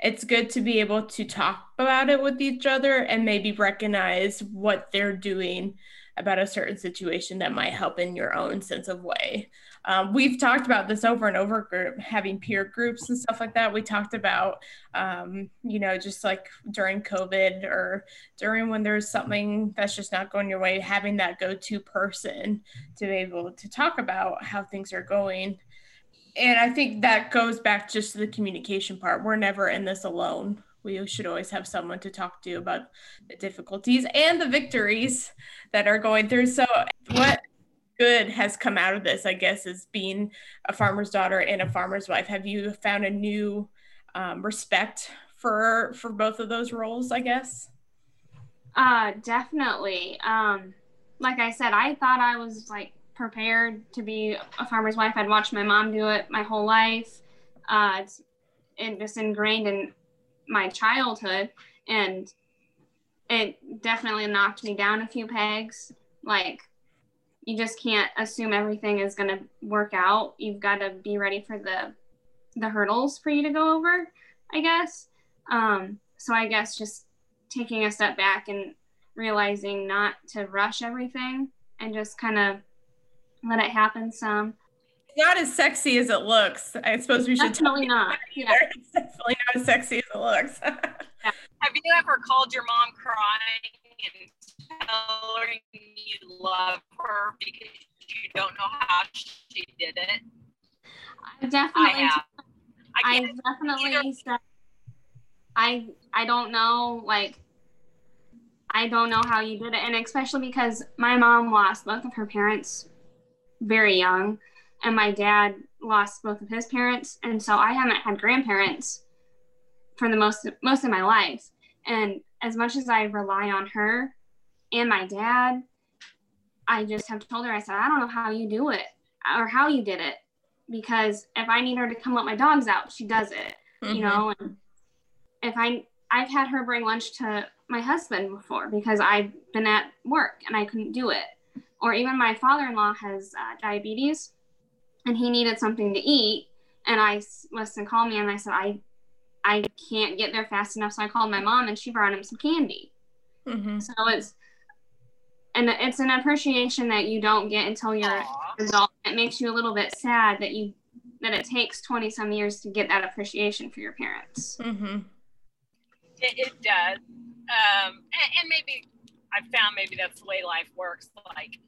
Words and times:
It's 0.00 0.24
good 0.24 0.48
to 0.50 0.60
be 0.60 0.80
able 0.80 1.06
to 1.06 1.24
talk 1.24 1.64
about 1.78 2.08
it 2.08 2.22
with 2.22 2.40
each 2.40 2.66
other 2.66 2.98
and 2.98 3.24
maybe 3.24 3.52
recognize 3.52 4.40
what 4.40 4.88
they're 4.92 5.16
doing 5.16 5.74
about 6.16 6.38
a 6.38 6.46
certain 6.46 6.76
situation 6.76 7.38
that 7.38 7.52
might 7.52 7.72
help 7.72 7.98
in 7.98 8.16
your 8.16 8.34
own 8.34 8.62
sense 8.62 8.88
of 8.88 9.02
way. 9.02 9.50
Um, 9.88 10.12
we've 10.12 10.38
talked 10.38 10.66
about 10.66 10.86
this 10.86 11.02
over 11.02 11.28
and 11.28 11.36
over, 11.36 11.62
group, 11.62 11.98
having 11.98 12.38
peer 12.38 12.62
groups 12.62 13.08
and 13.08 13.18
stuff 13.18 13.40
like 13.40 13.54
that. 13.54 13.72
We 13.72 13.80
talked 13.80 14.12
about, 14.12 14.62
um, 14.94 15.48
you 15.62 15.80
know, 15.80 15.96
just 15.96 16.22
like 16.22 16.46
during 16.70 17.00
COVID 17.00 17.64
or 17.64 18.04
during 18.36 18.68
when 18.68 18.82
there's 18.82 19.10
something 19.10 19.72
that's 19.78 19.96
just 19.96 20.12
not 20.12 20.30
going 20.30 20.50
your 20.50 20.60
way, 20.60 20.78
having 20.78 21.16
that 21.16 21.40
go 21.40 21.54
to 21.54 21.80
person 21.80 22.60
to 22.98 23.06
be 23.06 23.12
able 23.12 23.50
to 23.50 23.68
talk 23.70 23.98
about 23.98 24.44
how 24.44 24.62
things 24.62 24.92
are 24.92 25.02
going. 25.02 25.58
and 26.36 26.58
I 26.58 26.68
think 26.70 27.00
that 27.02 27.30
goes 27.30 27.58
back 27.58 27.90
just 27.90 28.12
to 28.12 28.18
the 28.18 28.26
communication 28.26 28.98
part. 28.98 29.24
We're 29.24 29.36
never 29.36 29.68
in 29.68 29.86
this 29.86 30.04
alone. 30.04 30.62
We 30.82 31.06
should 31.06 31.26
always 31.26 31.50
have 31.50 31.66
someone 31.66 31.98
to 32.00 32.10
talk 32.10 32.42
to 32.42 32.54
about 32.54 32.82
the 33.28 33.36
difficulties 33.36 34.06
and 34.14 34.40
the 34.40 34.48
victories 34.48 35.32
that 35.72 35.88
are 35.88 35.98
going 35.98 36.28
through. 36.28 36.46
So, 36.46 36.66
what 37.10 37.37
good 37.98 38.28
has 38.30 38.56
come 38.56 38.78
out 38.78 38.94
of 38.94 39.04
this, 39.04 39.26
I 39.26 39.34
guess, 39.34 39.66
is 39.66 39.86
being 39.92 40.30
a 40.68 40.72
farmer's 40.72 41.10
daughter 41.10 41.40
and 41.40 41.60
a 41.60 41.68
farmer's 41.68 42.08
wife. 42.08 42.26
Have 42.26 42.46
you 42.46 42.72
found 42.72 43.04
a 43.04 43.10
new 43.10 43.68
um, 44.14 44.44
respect 44.44 45.10
for 45.36 45.92
for 45.94 46.10
both 46.10 46.40
of 46.40 46.48
those 46.48 46.72
roles? 46.72 47.12
I 47.12 47.20
guess. 47.20 47.68
Uh, 48.74 49.12
definitely. 49.22 50.18
Um, 50.20 50.74
like 51.18 51.40
I 51.40 51.50
said, 51.50 51.72
I 51.72 51.94
thought 51.96 52.20
I 52.20 52.36
was 52.36 52.68
like 52.70 52.92
prepared 53.14 53.82
to 53.92 54.02
be 54.02 54.36
a 54.58 54.66
farmer's 54.66 54.96
wife. 54.96 55.14
I'd 55.16 55.28
watched 55.28 55.52
my 55.52 55.64
mom 55.64 55.92
do 55.92 56.08
it 56.08 56.26
my 56.30 56.42
whole 56.42 56.64
life. 56.64 57.20
Uh, 57.68 57.98
it's 58.00 58.22
it 58.76 58.98
just 59.00 59.16
ingrained 59.16 59.66
in 59.66 59.92
my 60.48 60.68
childhood, 60.68 61.50
and 61.88 62.32
it 63.28 63.82
definitely 63.82 64.26
knocked 64.28 64.62
me 64.62 64.74
down 64.74 65.02
a 65.02 65.06
few 65.06 65.26
pegs. 65.26 65.92
Like 66.22 66.60
you 67.48 67.56
just 67.56 67.82
can't 67.82 68.10
assume 68.18 68.52
everything 68.52 68.98
is 68.98 69.14
going 69.14 69.30
to 69.30 69.38
work 69.62 69.94
out. 69.94 70.34
You've 70.36 70.60
got 70.60 70.80
to 70.80 70.90
be 71.02 71.16
ready 71.16 71.42
for 71.48 71.58
the 71.58 71.94
the 72.56 72.68
hurdles 72.68 73.16
for 73.16 73.30
you 73.30 73.42
to 73.42 73.48
go 73.48 73.74
over, 73.74 74.06
I 74.52 74.60
guess. 74.60 75.08
Um, 75.50 75.98
so 76.18 76.34
I 76.34 76.46
guess 76.46 76.76
just 76.76 77.06
taking 77.48 77.86
a 77.86 77.90
step 77.90 78.18
back 78.18 78.48
and 78.48 78.74
realizing 79.14 79.86
not 79.88 80.16
to 80.34 80.44
rush 80.44 80.82
everything 80.82 81.48
and 81.80 81.94
just 81.94 82.18
kind 82.18 82.38
of 82.38 82.56
let 83.42 83.60
it 83.60 83.70
happen 83.70 84.12
some. 84.12 84.52
not 85.16 85.38
as 85.38 85.50
sexy 85.50 85.96
as 85.96 86.10
it 86.10 86.20
looks. 86.20 86.76
I 86.84 86.98
suppose 86.98 87.26
we 87.26 87.34
should 87.34 87.54
definitely 87.54 87.86
not. 87.86 88.18
Yeah. 88.34 88.52
It's 88.76 88.90
definitely 88.92 89.38
not 89.46 89.62
as 89.62 89.64
sexy 89.64 89.98
as 89.98 90.04
it 90.14 90.18
looks. 90.18 90.60
yeah. 90.62 91.30
Have 91.60 91.74
you 91.74 91.92
ever 91.96 92.18
called 92.26 92.52
your 92.52 92.64
mom 92.64 92.92
crying 92.94 93.72
and 94.04 94.30
telling 94.68 95.60
you 95.72 96.38
love 96.40 96.80
her 96.98 97.34
because 97.38 97.68
you 98.00 98.30
don't 98.34 98.52
know 98.54 98.66
how 98.68 99.02
she 99.12 99.64
did 99.78 99.96
it? 99.96 100.22
I 101.42 101.46
definitely. 101.46 102.02
I. 102.02 102.20
I, 103.04 103.16
I 103.16 103.20
definitely 103.20 103.96
either. 103.96 104.12
said. 104.24 104.38
I 105.56 105.86
I 106.14 106.24
don't 106.24 106.52
know 106.52 107.02
like 107.04 107.38
I 108.70 108.88
don't 108.88 109.10
know 109.10 109.22
how 109.24 109.40
you 109.40 109.58
did 109.58 109.74
it. 109.74 109.80
And 109.82 109.94
especially 109.96 110.46
because 110.46 110.84
my 110.96 111.16
mom 111.16 111.52
lost 111.52 111.84
both 111.84 112.04
of 112.04 112.14
her 112.14 112.26
parents 112.26 112.88
very 113.60 113.98
young, 113.98 114.38
and 114.84 114.94
my 114.94 115.10
dad 115.10 115.54
lost 115.82 116.22
both 116.22 116.40
of 116.40 116.48
his 116.48 116.66
parents. 116.66 117.18
And 117.22 117.42
so 117.42 117.56
I 117.56 117.72
haven't 117.72 117.96
had 117.96 118.20
grandparents 118.20 119.04
for 119.96 120.08
the 120.08 120.16
most 120.16 120.48
most 120.62 120.84
of 120.84 120.90
my 120.90 121.02
life. 121.02 121.44
And 121.86 122.20
as 122.42 122.56
much 122.56 122.76
as 122.76 122.88
I 122.88 123.04
rely 123.04 123.50
on 123.50 123.66
her 123.74 124.14
and 124.72 124.88
my 124.88 125.06
dad, 125.06 125.62
I 126.66 126.84
just 126.84 127.08
have 127.08 127.26
told 127.26 127.46
her, 127.46 127.52
I 127.52 127.60
said, 127.60 127.76
I 127.76 127.88
don't 127.88 128.00
know 128.00 128.08
how 128.08 128.30
you 128.30 128.48
do 128.48 128.70
it 128.70 128.86
or 129.36 129.46
how 129.46 129.68
you 129.68 129.82
did 129.82 130.00
it. 130.00 130.16
Because 130.70 131.26
if 131.34 131.48
I 131.48 131.62
need 131.62 131.78
her 131.78 131.88
to 131.88 131.94
come 131.94 132.14
let 132.14 132.26
my 132.26 132.36
dogs 132.36 132.66
out, 132.66 132.92
she 132.92 133.06
does 133.06 133.32
it. 133.32 133.54
Mm-hmm. 133.82 133.94
You 133.94 134.02
know, 134.02 134.34
and 134.38 134.56
if 135.42 135.54
I 135.56 135.86
I've 136.10 136.28
had 136.28 136.48
her 136.48 136.64
bring 136.64 136.84
lunch 136.84 137.16
to 137.18 137.46
my 137.68 137.80
husband 137.80 138.30
before 138.30 138.68
because 138.68 139.00
I've 139.00 139.30
been 139.52 139.66
at 139.66 139.92
work 140.04 140.42
and 140.46 140.56
I 140.56 140.64
couldn't 140.64 140.92
do 140.92 141.10
it. 141.10 141.24
Or 141.80 141.92
even 141.92 142.18
my 142.18 142.34
father 142.34 142.64
in 142.66 142.74
law 142.74 142.92
has 142.94 143.32
uh, 143.38 143.56
diabetes 143.60 144.32
and 145.06 145.16
he 145.16 145.30
needed 145.30 145.58
something 145.58 145.94
to 145.94 146.00
eat. 146.00 146.48
And 146.86 147.00
I 147.00 147.20
listened, 147.52 147.88
called 147.88 148.08
me 148.08 148.18
and 148.18 148.30
I 148.30 148.36
said, 148.36 148.52
I, 148.52 148.80
I 149.44 149.64
can't 149.90 150.18
get 150.18 150.32
there 150.32 150.46
fast 150.46 150.76
enough. 150.76 150.94
So 150.94 151.02
I 151.02 151.08
called 151.08 151.30
my 151.30 151.40
mom 151.40 151.68
and 151.68 151.78
she 151.78 151.90
brought 151.90 152.12
him 152.12 152.24
some 152.24 152.38
candy. 152.38 152.90
Mm-hmm. 153.46 153.78
So 153.80 153.92
it's, 154.08 154.34
and 155.58 155.68
it's 155.80 155.98
an 155.98 156.10
appreciation 156.10 156.88
that 156.88 157.06
you 157.06 157.20
don't 157.20 157.48
get 157.48 157.66
until 157.66 157.94
you're 157.94 158.10
an 158.10 158.24
adult. 158.58 158.90
It 159.04 159.14
makes 159.16 159.40
you 159.40 159.50
a 159.50 159.54
little 159.54 159.74
bit 159.74 159.96
sad 159.96 160.40
that 160.40 160.52
you 160.52 160.74
that 161.20 161.34
it 161.34 161.44
takes 161.44 161.82
20 161.82 162.10
some 162.10 162.30
years 162.30 162.60
to 162.60 162.70
get 162.70 162.88
that 162.88 163.04
appreciation 163.04 163.70
for 163.70 163.80
your 163.80 163.92
parents. 163.92 164.56
Mm-hmm. 164.60 164.98
It, 166.20 166.38
it 166.38 166.62
does 166.62 166.98
um, 167.48 168.04
and, 168.12 168.28
and 168.40 168.46
maybe 168.48 168.88
I've 169.32 169.48
found 169.48 169.74
maybe 169.74 169.96
that's 169.96 170.20
the 170.20 170.26
way 170.26 170.42
life 170.44 170.68
works. 170.76 171.10
Like 171.34 171.58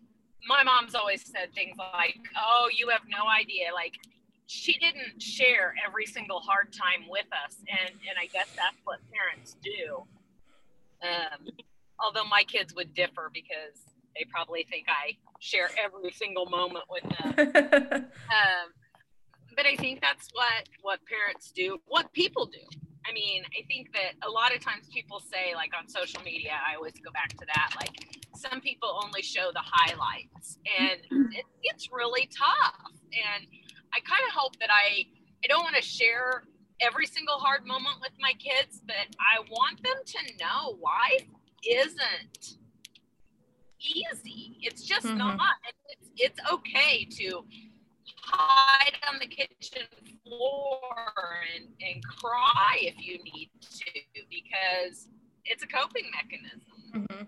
my 0.46 0.62
mom's 0.62 0.94
always 0.94 1.24
said 1.24 1.52
things 1.54 1.76
like, 1.78 2.20
"Oh, 2.36 2.68
you 2.76 2.88
have 2.88 3.02
no 3.08 3.26
idea." 3.28 3.72
Like 3.74 3.96
she 4.46 4.74
didn't 4.78 5.20
share 5.22 5.74
every 5.86 6.06
single 6.06 6.40
hard 6.40 6.72
time 6.72 7.08
with 7.08 7.26
us, 7.44 7.56
and 7.68 7.90
and 8.08 8.16
I 8.20 8.26
guess 8.26 8.48
that's 8.56 8.80
what 8.84 8.98
parents 9.12 9.56
do. 9.62 10.04
Um, 11.02 11.48
although 12.02 12.24
my 12.24 12.44
kids 12.44 12.74
would 12.74 12.94
differ 12.94 13.30
because 13.32 13.90
they 14.16 14.24
probably 14.30 14.66
think 14.68 14.86
I 14.88 15.16
share 15.38 15.70
every 15.82 16.12
single 16.12 16.46
moment 16.46 16.84
with 16.90 17.04
them. 17.04 17.34
um, 18.04 18.66
but 19.56 19.66
I 19.66 19.76
think 19.76 20.00
that's 20.00 20.28
what 20.32 20.68
what 20.82 21.00
parents 21.06 21.52
do, 21.52 21.78
what 21.86 22.12
people 22.12 22.46
do. 22.46 22.78
I 23.08 23.12
mean, 23.12 23.42
I 23.58 23.64
think 23.66 23.92
that 23.94 24.26
a 24.26 24.30
lot 24.30 24.54
of 24.54 24.60
times 24.60 24.88
people 24.92 25.20
say, 25.20 25.54
like 25.54 25.70
on 25.78 25.88
social 25.88 26.22
media, 26.22 26.52
I 26.52 26.76
always 26.76 26.92
go 27.02 27.10
back 27.12 27.30
to 27.30 27.46
that. 27.46 27.72
Like, 27.76 27.96
some 28.36 28.60
people 28.60 29.00
only 29.04 29.22
show 29.22 29.50
the 29.52 29.62
highlights, 29.64 30.58
and 30.78 31.00
mm-hmm. 31.00 31.32
it, 31.32 31.44
it's 31.62 31.88
really 31.90 32.28
tough. 32.28 32.92
And 33.12 33.46
I 33.94 34.00
kind 34.00 34.22
of 34.28 34.34
hope 34.34 34.58
that 34.60 34.68
I, 34.70 35.06
I 35.42 35.48
don't 35.48 35.62
want 35.62 35.76
to 35.76 35.82
share 35.82 36.44
every 36.80 37.06
single 37.06 37.38
hard 37.38 37.66
moment 37.66 37.96
with 38.00 38.12
my 38.20 38.32
kids, 38.38 38.82
but 38.86 39.08
I 39.18 39.40
want 39.50 39.82
them 39.82 39.96
to 40.04 40.18
know 40.38 40.78
life 40.80 41.26
isn't 41.68 42.56
easy. 43.80 44.58
It's 44.60 44.82
just 44.82 45.06
mm-hmm. 45.06 45.18
not. 45.18 45.38
It's, 45.88 46.10
it's 46.16 46.40
okay 46.52 47.04
to 47.04 47.44
hide 48.22 48.96
on 49.10 49.18
the 49.18 49.26
kitchen 49.26 49.86
floor 50.24 50.80
and, 51.56 51.66
and 51.80 52.04
cry 52.04 52.78
if 52.80 52.94
you 52.98 53.18
need 53.24 53.50
to 53.60 54.00
because 54.30 55.08
it's 55.44 55.62
a 55.62 55.66
coping 55.66 56.10
mechanism. 56.14 56.60
Mm-hmm. 56.94 57.24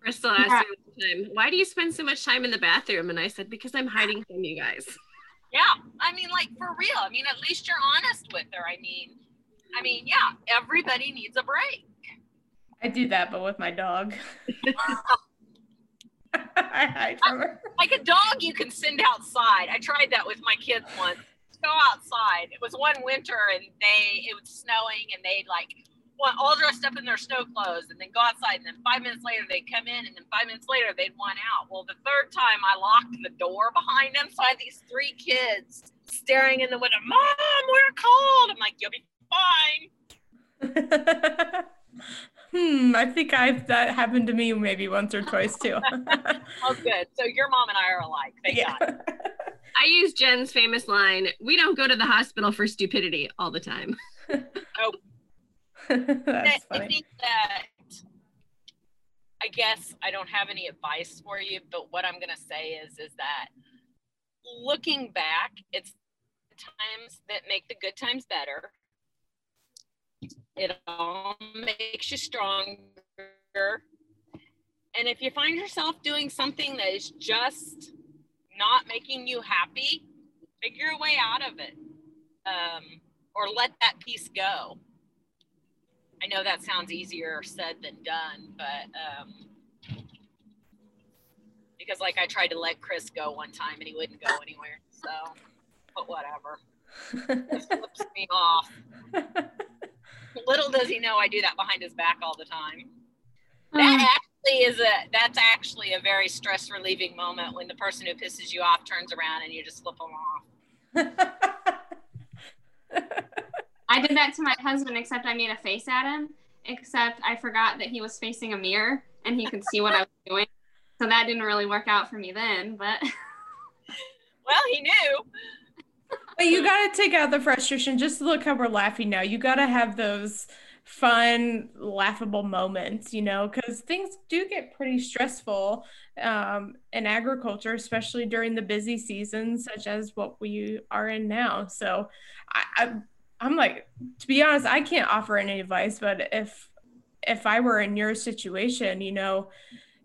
Crystal 0.00 0.30
asked 0.30 0.48
yeah. 0.48 0.62
me 1.06 1.24
time, 1.24 1.30
why 1.34 1.50
do 1.50 1.56
you 1.56 1.64
spend 1.64 1.94
so 1.94 2.02
much 2.02 2.24
time 2.24 2.44
in 2.44 2.50
the 2.50 2.58
bathroom? 2.58 3.10
And 3.10 3.20
I 3.20 3.28
said, 3.28 3.50
because 3.50 3.74
I'm 3.74 3.86
hiding 3.86 4.24
from 4.24 4.44
you 4.44 4.56
guys. 4.56 4.86
Yeah. 5.52 5.60
I 6.00 6.12
mean, 6.14 6.30
like 6.30 6.48
for 6.56 6.74
real. 6.78 6.96
I 6.98 7.10
mean, 7.10 7.24
at 7.28 7.38
least 7.48 7.68
you're 7.68 7.76
honest 7.96 8.32
with 8.32 8.46
her. 8.52 8.66
I 8.66 8.80
mean, 8.80 9.10
I 9.78 9.82
mean, 9.82 10.06
yeah, 10.06 10.32
everybody 10.48 11.12
needs 11.12 11.36
a 11.36 11.42
break. 11.42 11.86
I 12.82 12.88
do 12.88 13.08
that, 13.08 13.30
but 13.30 13.42
with 13.42 13.58
my 13.58 13.70
dog. 13.70 14.14
I 16.34 16.86
hide 16.86 17.18
from 17.26 17.40
her. 17.40 17.60
Like 17.78 17.92
a 17.92 18.02
dog 18.02 18.40
you 18.40 18.54
can 18.54 18.70
send 18.70 19.02
outside. 19.04 19.68
I 19.70 19.78
tried 19.78 20.08
that 20.10 20.26
with 20.26 20.40
my 20.42 20.54
kids 20.60 20.86
once. 20.98 21.18
Go 21.62 21.70
outside. 21.92 22.48
It 22.52 22.60
was 22.62 22.72
one 22.72 22.96
winter 23.04 23.36
and 23.52 23.64
they 23.80 24.24
it 24.24 24.34
was 24.40 24.48
snowing 24.48 25.12
and 25.14 25.22
they'd 25.22 25.46
like 25.48 25.68
want 26.18 26.36
all 26.38 26.56
dressed 26.56 26.84
up 26.84 26.96
in 26.96 27.04
their 27.04 27.16
snow 27.16 27.44
clothes 27.44 27.88
and 27.90 28.00
then 28.00 28.08
go 28.14 28.20
outside 28.20 28.56
and 28.56 28.66
then 28.66 28.76
five 28.84 29.02
minutes 29.02 29.24
later 29.24 29.44
they'd 29.48 29.68
come 29.68 29.86
in 29.86 30.06
and 30.06 30.16
then 30.16 30.24
five 30.32 30.46
minutes 30.46 30.66
later 30.70 30.94
they'd 30.96 31.12
want 31.18 31.36
out. 31.44 31.68
Well 31.68 31.84
the 31.84 32.00
third 32.00 32.32
time 32.32 32.64
I 32.64 32.78
locked 32.80 33.12
the 33.22 33.34
door 33.36 33.72
behind 33.74 34.14
them. 34.14 34.28
So 34.32 34.42
I 34.42 34.56
had 34.56 34.58
these 34.58 34.82
three 34.88 35.12
kids 35.20 35.92
staring 36.08 36.60
in 36.60 36.70
the 36.70 36.78
window, 36.78 36.96
Mom, 37.04 37.62
we're 37.68 37.92
cold. 37.92 38.50
I'm 38.52 38.60
like, 38.60 38.80
You'll 38.80 38.94
be 38.96 39.04
fine. 39.28 39.90
Hmm, 42.52 42.96
I 42.96 43.06
think 43.06 43.32
I've 43.32 43.66
that 43.68 43.94
happened 43.94 44.26
to 44.26 44.32
me 44.32 44.52
maybe 44.52 44.88
once 44.88 45.14
or 45.14 45.22
twice 45.22 45.56
too. 45.56 45.76
oh, 46.64 46.76
good. 46.82 47.06
So 47.18 47.24
your 47.24 47.48
mom 47.48 47.68
and 47.68 47.78
I 47.78 47.92
are 47.92 48.00
alike. 48.00 48.34
Thank 48.44 48.56
yeah. 48.56 48.76
God. 48.78 48.98
I 49.82 49.86
use 49.86 50.12
Jen's 50.12 50.52
famous 50.52 50.88
line: 50.88 51.28
"We 51.40 51.56
don't 51.56 51.76
go 51.76 51.86
to 51.86 51.94
the 51.94 52.04
hospital 52.04 52.50
for 52.50 52.66
stupidity 52.66 53.30
all 53.38 53.50
the 53.50 53.60
time." 53.60 53.96
oh, 54.28 54.92
that's 55.88 56.64
funny. 56.64 56.84
I 56.84 56.88
think 56.88 57.06
that 57.20 57.62
I 59.42 59.48
guess 59.48 59.94
I 60.02 60.10
don't 60.10 60.28
have 60.28 60.48
any 60.50 60.66
advice 60.66 61.22
for 61.24 61.40
you, 61.40 61.60
but 61.70 61.92
what 61.92 62.04
I'm 62.04 62.14
going 62.14 62.34
to 62.34 62.42
say 62.42 62.80
is 62.84 62.98
is 62.98 63.12
that 63.16 63.46
looking 64.60 65.12
back, 65.12 65.52
it's 65.72 65.92
the 66.50 66.56
times 66.56 67.22
that 67.28 67.42
make 67.48 67.68
the 67.68 67.76
good 67.80 67.96
times 67.96 68.26
better 68.26 68.72
it 70.60 70.76
all 70.86 71.36
makes 71.54 72.10
you 72.10 72.18
stronger. 72.18 72.76
And 74.98 75.08
if 75.08 75.22
you 75.22 75.30
find 75.30 75.56
yourself 75.56 76.02
doing 76.02 76.28
something 76.28 76.76
that 76.76 76.94
is 76.94 77.10
just 77.12 77.92
not 78.58 78.86
making 78.86 79.26
you 79.26 79.40
happy, 79.40 80.04
figure 80.62 80.88
a 80.94 80.98
way 80.98 81.16
out 81.18 81.50
of 81.50 81.58
it 81.58 81.74
um, 82.44 83.00
or 83.34 83.48
let 83.56 83.70
that 83.80 83.94
piece 84.00 84.28
go. 84.28 84.76
I 86.22 86.26
know 86.26 86.44
that 86.44 86.62
sounds 86.62 86.92
easier 86.92 87.42
said 87.42 87.76
than 87.82 87.96
done, 88.04 88.52
but 88.58 88.90
um, 89.00 89.46
because 91.78 92.00
like 92.00 92.18
I 92.18 92.26
tried 92.26 92.48
to 92.48 92.58
let 92.58 92.82
Chris 92.82 93.08
go 93.08 93.30
one 93.30 93.50
time 93.50 93.76
and 93.78 93.88
he 93.88 93.94
wouldn't 93.94 94.22
go 94.22 94.34
anywhere. 94.42 94.80
So 94.90 95.08
but 95.96 96.06
whatever. 96.06 96.58
It 97.52 97.62
flips 97.62 98.02
me 98.14 98.26
off. 98.30 98.70
Little 100.46 100.70
does 100.70 100.88
he 100.88 100.98
know 100.98 101.16
I 101.16 101.28
do 101.28 101.40
that 101.40 101.56
behind 101.56 101.82
his 101.82 101.94
back 101.94 102.18
all 102.22 102.36
the 102.36 102.44
time. 102.44 102.88
Hmm. 103.72 103.78
That 103.78 104.16
actually 104.16 104.64
is 104.64 104.80
a 104.80 105.08
that's 105.12 105.38
actually 105.38 105.94
a 105.94 106.00
very 106.00 106.28
stress 106.28 106.70
relieving 106.70 107.16
moment 107.16 107.54
when 107.54 107.68
the 107.68 107.74
person 107.74 108.06
who 108.06 108.14
pisses 108.14 108.52
you 108.52 108.62
off 108.62 108.84
turns 108.84 109.12
around 109.12 109.42
and 109.42 109.52
you 109.52 109.64
just 109.64 109.82
flip 109.82 109.96
them 109.98 110.10
off. 110.14 110.42
I 113.88 114.00
did 114.00 114.16
that 114.16 114.34
to 114.34 114.42
my 114.42 114.54
husband, 114.60 114.96
except 114.96 115.26
I 115.26 115.34
made 115.34 115.50
a 115.50 115.56
face 115.56 115.88
at 115.88 116.04
him, 116.04 116.30
except 116.64 117.20
I 117.24 117.36
forgot 117.36 117.78
that 117.78 117.88
he 117.88 118.00
was 118.00 118.18
facing 118.18 118.52
a 118.52 118.56
mirror 118.56 119.02
and 119.24 119.38
he 119.38 119.46
could 119.46 119.64
see 119.70 119.80
what 119.80 119.94
I 119.94 120.00
was 120.00 120.08
doing. 120.26 120.46
So 121.00 121.08
that 121.08 121.26
didn't 121.26 121.42
really 121.42 121.66
work 121.66 121.88
out 121.88 122.08
for 122.10 122.16
me 122.16 122.30
then, 122.32 122.76
but 122.76 123.00
well, 124.46 124.62
he 124.70 124.82
knew. 124.82 125.24
But 126.40 126.46
you 126.46 126.64
got 126.64 126.90
to 126.90 126.96
take 126.96 127.12
out 127.12 127.30
the 127.30 127.38
frustration. 127.38 127.98
Just 127.98 128.22
look 128.22 128.44
how 128.44 128.54
we're 128.54 128.66
laughing 128.66 129.10
now. 129.10 129.20
You 129.20 129.36
got 129.36 129.56
to 129.56 129.66
have 129.66 129.94
those 129.94 130.46
fun, 130.84 131.68
laughable 131.76 132.42
moments, 132.42 133.12
you 133.12 133.20
know, 133.20 133.46
because 133.46 133.82
things 133.82 134.16
do 134.30 134.48
get 134.48 134.72
pretty 134.72 135.00
stressful 135.00 135.84
um, 136.18 136.76
in 136.94 137.04
agriculture, 137.04 137.74
especially 137.74 138.24
during 138.24 138.54
the 138.54 138.62
busy 138.62 138.96
seasons, 138.96 139.64
such 139.64 139.86
as 139.86 140.12
what 140.14 140.40
we 140.40 140.80
are 140.90 141.10
in 141.10 141.28
now. 141.28 141.66
So 141.66 142.08
I, 142.50 142.64
I 142.78 142.94
I'm 143.38 143.54
like, 143.56 143.86
to 144.20 144.26
be 144.26 144.42
honest, 144.42 144.64
I 144.64 144.80
can't 144.80 145.12
offer 145.12 145.36
any 145.36 145.60
advice, 145.60 145.98
but 145.98 146.30
if 146.32 146.70
if 147.22 147.44
I 147.44 147.60
were 147.60 147.80
in 147.80 147.98
your 147.98 148.14
situation, 148.14 149.02
you 149.02 149.12
know, 149.12 149.50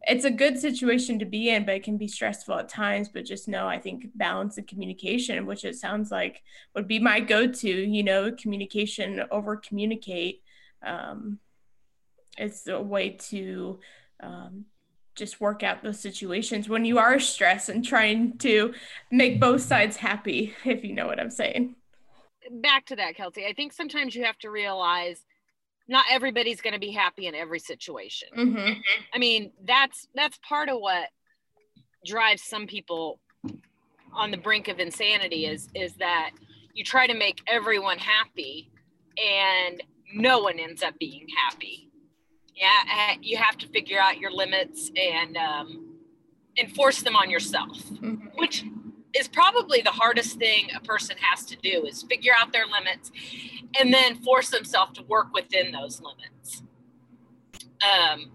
it's 0.08 0.26
a 0.26 0.32
good 0.32 0.60
situation 0.60 1.20
to 1.20 1.26
be 1.26 1.50
in, 1.50 1.65
but 1.65 1.76
it 1.76 1.84
can 1.84 1.98
be 1.98 2.08
stressful 2.08 2.56
at 2.60 2.70
times. 2.70 3.10
But 3.10 3.26
just 3.26 3.48
know, 3.48 3.68
I 3.68 3.80
think 3.80 4.08
balance 4.15 4.58
and 4.58 4.68
communication, 4.68 5.46
which 5.46 5.65
it 5.65 5.76
sounds 5.76 6.12
like 6.12 6.41
would 6.74 6.88
be 6.88 7.00
my 7.00 7.20
go-to. 7.20 7.70
You 7.70 8.04
know, 8.04 8.32
communication 8.32 9.24
over 9.32 9.56
communicate. 9.56 10.41
Um, 10.86 11.39
it's 12.38 12.68
a 12.68 12.82
way 12.82 13.12
to 13.30 13.80
um, 14.22 14.65
just 15.15 15.39
work 15.39 15.63
out 15.63 15.82
those 15.82 16.00
situations 16.00 16.70
when 16.70 16.86
you 16.86 16.98
are 16.98 17.20
stressed 17.20 17.70
and 17.70 17.84
trying 17.84 18.38
to 18.39 18.74
make 19.12 19.39
both 19.39 19.62
sides 19.62 19.98
happy, 19.98 20.54
if 20.65 20.84
you 20.84 20.94
know 20.94 21.08
what 21.08 21.20
I'm 21.20 21.32
saying. 21.32 21.76
Back 22.52 22.86
to 22.88 22.96
that, 22.98 23.15
Kelsey. 23.15 23.46
I 23.46 23.54
think 23.54 23.74
sometimes 23.74 24.13
you 24.13 24.24
have 24.26 24.38
to 24.39 24.52
realize 24.52 25.26
not 25.88 26.06
everybody's 26.10 26.62
going 26.62 26.74
to 26.74 26.80
be 26.80 26.91
happy 26.91 27.28
in 27.28 27.36
every 27.36 27.60
situation. 27.60 28.30
Mm-hmm. 28.36 28.80
I 29.13 29.17
mean, 29.17 29.52
that's 29.65 30.08
that's 30.15 30.38
part 30.48 30.69
of 30.69 30.80
what 30.80 31.10
drives 32.06 32.43
some 32.43 32.67
people 32.67 33.19
on 34.13 34.32
the 34.32 34.38
brink 34.38 34.67
of 34.67 34.80
insanity 34.80 35.45
is 35.45 35.69
is 35.76 35.93
that 35.95 36.32
you 36.74 36.84
try 36.84 37.08
to 37.08 37.13
make 37.13 37.41
everyone 37.48 37.98
happy 37.98 38.71
and 39.17 39.82
no 40.13 40.39
one 40.39 40.60
ends 40.60 40.84
up 40.84 40.98
being 41.00 41.28
happy. 41.38 41.89
Yeah, 42.56 43.10
eh, 43.10 43.15
you 43.21 43.38
have 43.38 43.58
to 43.60 43.67
figure 43.67 44.00
out 44.00 44.17
your 44.17 44.32
limits 44.32 44.89
and 44.95 45.36
um, 45.38 45.98
enforce 46.58 47.02
them 47.02 47.15
on 47.15 47.30
yourself, 47.30 47.78
Mm-hmm. 47.78 48.28
which 48.36 48.63
is 49.15 49.28
probably 49.28 49.82
the 49.82 49.91
hardest 49.91 50.38
thing 50.38 50.67
a 50.75 50.80
person 50.82 51.15
has 51.19 51.45
to 51.45 51.56
do 51.58 51.86
is 51.86 52.04
figure 52.04 52.34
out 52.38 52.51
their 52.51 52.65
limits 52.65 53.12
and 53.80 53.93
then 53.93 54.15
force 54.17 54.49
themselves 54.49 54.93
to 54.97 55.04
work 55.04 55.34
within 55.34 55.71
those 55.71 56.01
limits. 56.01 56.63
Um, 57.82 58.32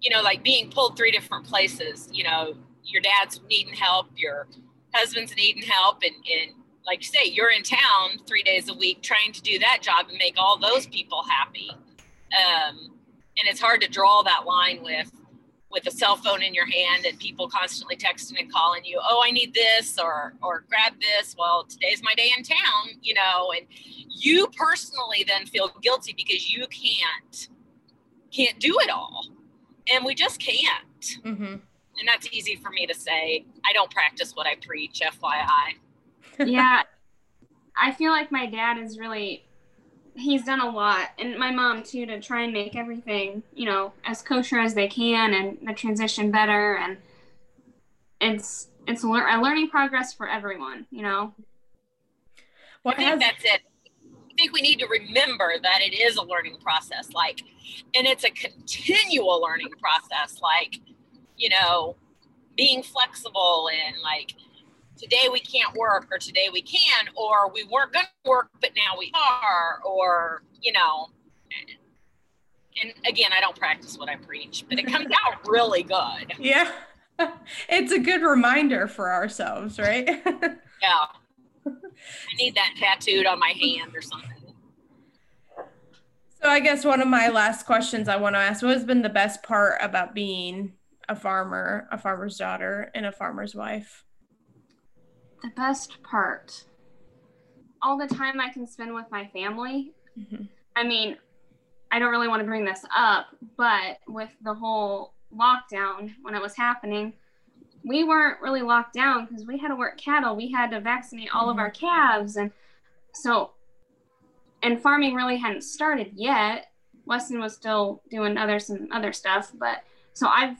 you 0.00 0.10
know, 0.10 0.22
like 0.22 0.42
being 0.42 0.70
pulled 0.70 0.96
three 0.96 1.10
different 1.10 1.46
places, 1.46 2.08
you 2.12 2.24
know, 2.24 2.54
your 2.84 3.02
dad's 3.02 3.40
needing 3.48 3.74
help, 3.74 4.08
your 4.16 4.46
husband's 4.94 5.34
needing 5.36 5.62
help, 5.62 6.02
and, 6.02 6.14
and 6.14 6.54
like 6.86 7.00
you 7.00 7.06
say, 7.06 7.24
you're 7.24 7.50
in 7.50 7.62
town 7.62 8.18
three 8.26 8.42
days 8.42 8.68
a 8.68 8.74
week 8.74 9.02
trying 9.02 9.32
to 9.32 9.42
do 9.42 9.58
that 9.58 9.78
job 9.82 10.06
and 10.08 10.18
make 10.18 10.34
all 10.38 10.58
those 10.58 10.86
people 10.86 11.24
happy. 11.24 11.70
Um, 11.70 12.92
and 13.38 13.48
it's 13.48 13.60
hard 13.60 13.80
to 13.82 13.88
draw 13.88 14.22
that 14.22 14.46
line 14.46 14.82
with 14.82 15.10
with 15.76 15.86
a 15.86 15.90
cell 15.94 16.16
phone 16.16 16.42
in 16.42 16.54
your 16.54 16.64
hand 16.64 17.04
and 17.04 17.18
people 17.18 17.46
constantly 17.48 17.96
texting 17.96 18.40
and 18.40 18.50
calling 18.50 18.82
you, 18.82 18.98
oh, 19.06 19.22
I 19.22 19.30
need 19.30 19.52
this 19.52 19.98
or 19.98 20.32
or 20.42 20.64
grab 20.70 20.94
this. 20.98 21.36
Well, 21.38 21.64
today's 21.64 22.02
my 22.02 22.14
day 22.14 22.30
in 22.36 22.42
town, 22.42 22.98
you 23.02 23.12
know, 23.12 23.52
and 23.54 23.66
you 24.08 24.46
personally 24.56 25.22
then 25.28 25.44
feel 25.44 25.68
guilty 25.82 26.14
because 26.16 26.50
you 26.50 26.66
can't 26.68 27.48
can't 28.32 28.58
do 28.58 28.74
it 28.80 28.90
all. 28.90 29.26
And 29.92 30.04
we 30.04 30.14
just 30.14 30.40
can't. 30.40 31.22
Mm-hmm. 31.22 31.44
And 31.98 32.08
that's 32.08 32.26
easy 32.32 32.56
for 32.56 32.70
me 32.70 32.86
to 32.86 32.94
say. 32.94 33.44
I 33.64 33.72
don't 33.74 33.90
practice 33.90 34.32
what 34.34 34.46
I 34.46 34.56
preach, 34.56 35.00
FYI. 35.00 36.46
yeah, 36.46 36.82
I 37.76 37.92
feel 37.92 38.12
like 38.12 38.32
my 38.32 38.46
dad 38.46 38.78
is 38.78 38.98
really 38.98 39.45
he's 40.16 40.44
done 40.44 40.60
a 40.60 40.70
lot 40.70 41.10
and 41.18 41.38
my 41.38 41.50
mom 41.50 41.82
too 41.82 42.06
to 42.06 42.20
try 42.20 42.42
and 42.42 42.52
make 42.52 42.74
everything 42.74 43.42
you 43.54 43.66
know 43.66 43.92
as 44.04 44.22
kosher 44.22 44.58
as 44.58 44.74
they 44.74 44.88
can 44.88 45.34
and 45.34 45.58
the 45.66 45.74
transition 45.74 46.30
better 46.30 46.76
and 46.76 46.96
it's 48.20 48.68
it's 48.86 49.02
a, 49.02 49.08
lear- 49.08 49.28
a 49.28 49.40
learning 49.42 49.68
progress 49.68 50.12
for 50.12 50.28
everyone 50.28 50.86
you 50.90 51.02
know 51.02 51.34
Well, 52.84 52.94
I 52.96 52.98
think 52.98 53.20
that's 53.20 53.44
it. 53.44 53.60
I 54.04 54.34
think 54.36 54.52
we 54.52 54.60
need 54.60 54.78
to 54.78 54.86
remember 54.86 55.54
that 55.60 55.80
it 55.80 55.92
is 55.92 56.16
a 56.16 56.22
learning 56.22 56.58
process, 56.62 57.10
like, 57.12 57.42
and 57.94 58.06
it's 58.06 58.22
a 58.22 58.30
continual 58.30 59.42
learning 59.42 59.70
process, 59.80 60.40
like, 60.40 60.80
you 61.36 61.48
know, 61.48 61.96
being 62.56 62.82
flexible 62.82 63.68
and 63.72 63.96
like, 64.02 64.34
today 64.96 65.28
we 65.30 65.40
can't 65.40 65.74
work, 65.76 66.08
or 66.10 66.18
today 66.18 66.48
we 66.52 66.62
can, 66.62 67.06
or 67.14 67.50
we 67.52 67.64
weren't 67.64 67.92
going 67.92 68.06
to 68.06 68.30
work, 68.30 68.48
but 68.60 68.70
now 68.76 68.98
we 68.98 69.12
are, 69.14 69.80
or, 69.84 70.42
you 70.60 70.72
know, 70.72 71.08
and 72.82 72.92
again, 73.06 73.30
I 73.36 73.40
don't 73.40 73.56
practice 73.56 73.98
what 73.98 74.08
I 74.08 74.16
preach, 74.16 74.64
but 74.68 74.78
it 74.78 74.86
comes 74.86 75.06
out 75.24 75.38
really 75.46 75.82
good. 75.82 76.32
Yeah. 76.38 76.70
It's 77.68 77.92
a 77.92 77.98
good 77.98 78.22
reminder 78.22 78.86
for 78.86 79.12
ourselves, 79.12 79.78
right? 79.78 80.22
Yeah. 80.82 81.06
I 81.66 82.36
need 82.36 82.54
that 82.54 82.74
tattooed 82.78 83.24
on 83.24 83.38
my 83.38 83.54
hand 83.58 83.96
or 83.96 84.02
something. 84.02 84.52
So 86.42 86.50
I 86.50 86.60
guess 86.60 86.84
one 86.84 87.00
of 87.00 87.08
my 87.08 87.28
last 87.28 87.64
questions 87.64 88.08
I 88.08 88.16
want 88.16 88.36
to 88.36 88.40
ask, 88.40 88.62
what 88.62 88.74
has 88.74 88.84
been 88.84 89.00
the 89.00 89.08
best 89.08 89.42
part 89.42 89.78
about 89.80 90.14
being 90.14 90.74
a 91.08 91.16
farmer, 91.16 91.88
a 91.90 91.96
farmer's 91.96 92.36
daughter, 92.36 92.90
and 92.94 93.06
a 93.06 93.10
farmer's 93.10 93.54
wife? 93.54 94.04
The 95.42 95.50
best 95.56 96.02
part. 96.02 96.64
All 97.82 97.96
the 97.96 98.06
time 98.06 98.40
i 98.40 98.50
can 98.50 98.66
spend 98.66 98.94
with 98.94 99.06
my 99.10 99.26
family. 99.28 99.92
Mm-hmm. 100.18 100.44
i 100.74 100.82
mean 100.82 101.18
i 101.92 101.98
don't 101.98 102.10
really 102.10 102.26
want 102.26 102.40
to 102.40 102.46
bring 102.46 102.64
this 102.64 102.86
up 102.96 103.26
but 103.58 103.98
with 104.08 104.30
the 104.42 104.54
whole 104.54 105.12
lockdown 105.30 106.14
when 106.22 106.34
it 106.34 106.40
was 106.40 106.56
happening 106.56 107.12
we 107.84 108.02
weren't 108.02 108.40
really 108.40 108.62
locked 108.62 108.94
down 108.94 109.26
because 109.26 109.46
we 109.46 109.58
had 109.58 109.68
to 109.68 109.76
work 109.76 109.96
cattle. 109.96 110.34
We 110.34 110.50
had 110.50 110.72
to 110.72 110.80
vaccinate 110.80 111.28
all 111.32 111.42
mm-hmm. 111.42 111.50
of 111.50 111.58
our 111.58 111.70
calves. 111.70 112.36
And 112.36 112.50
so 113.14 113.52
and 114.62 114.82
farming 114.82 115.14
really 115.14 115.36
hadn't 115.36 115.62
started 115.62 116.10
yet. 116.14 116.66
Weston 117.06 117.40
was 117.40 117.54
still 117.54 118.02
doing 118.10 118.36
other 118.36 118.58
some 118.58 118.88
other 118.92 119.12
stuff 119.12 119.52
but 119.58 119.84
so 120.12 120.26
i've 120.28 120.56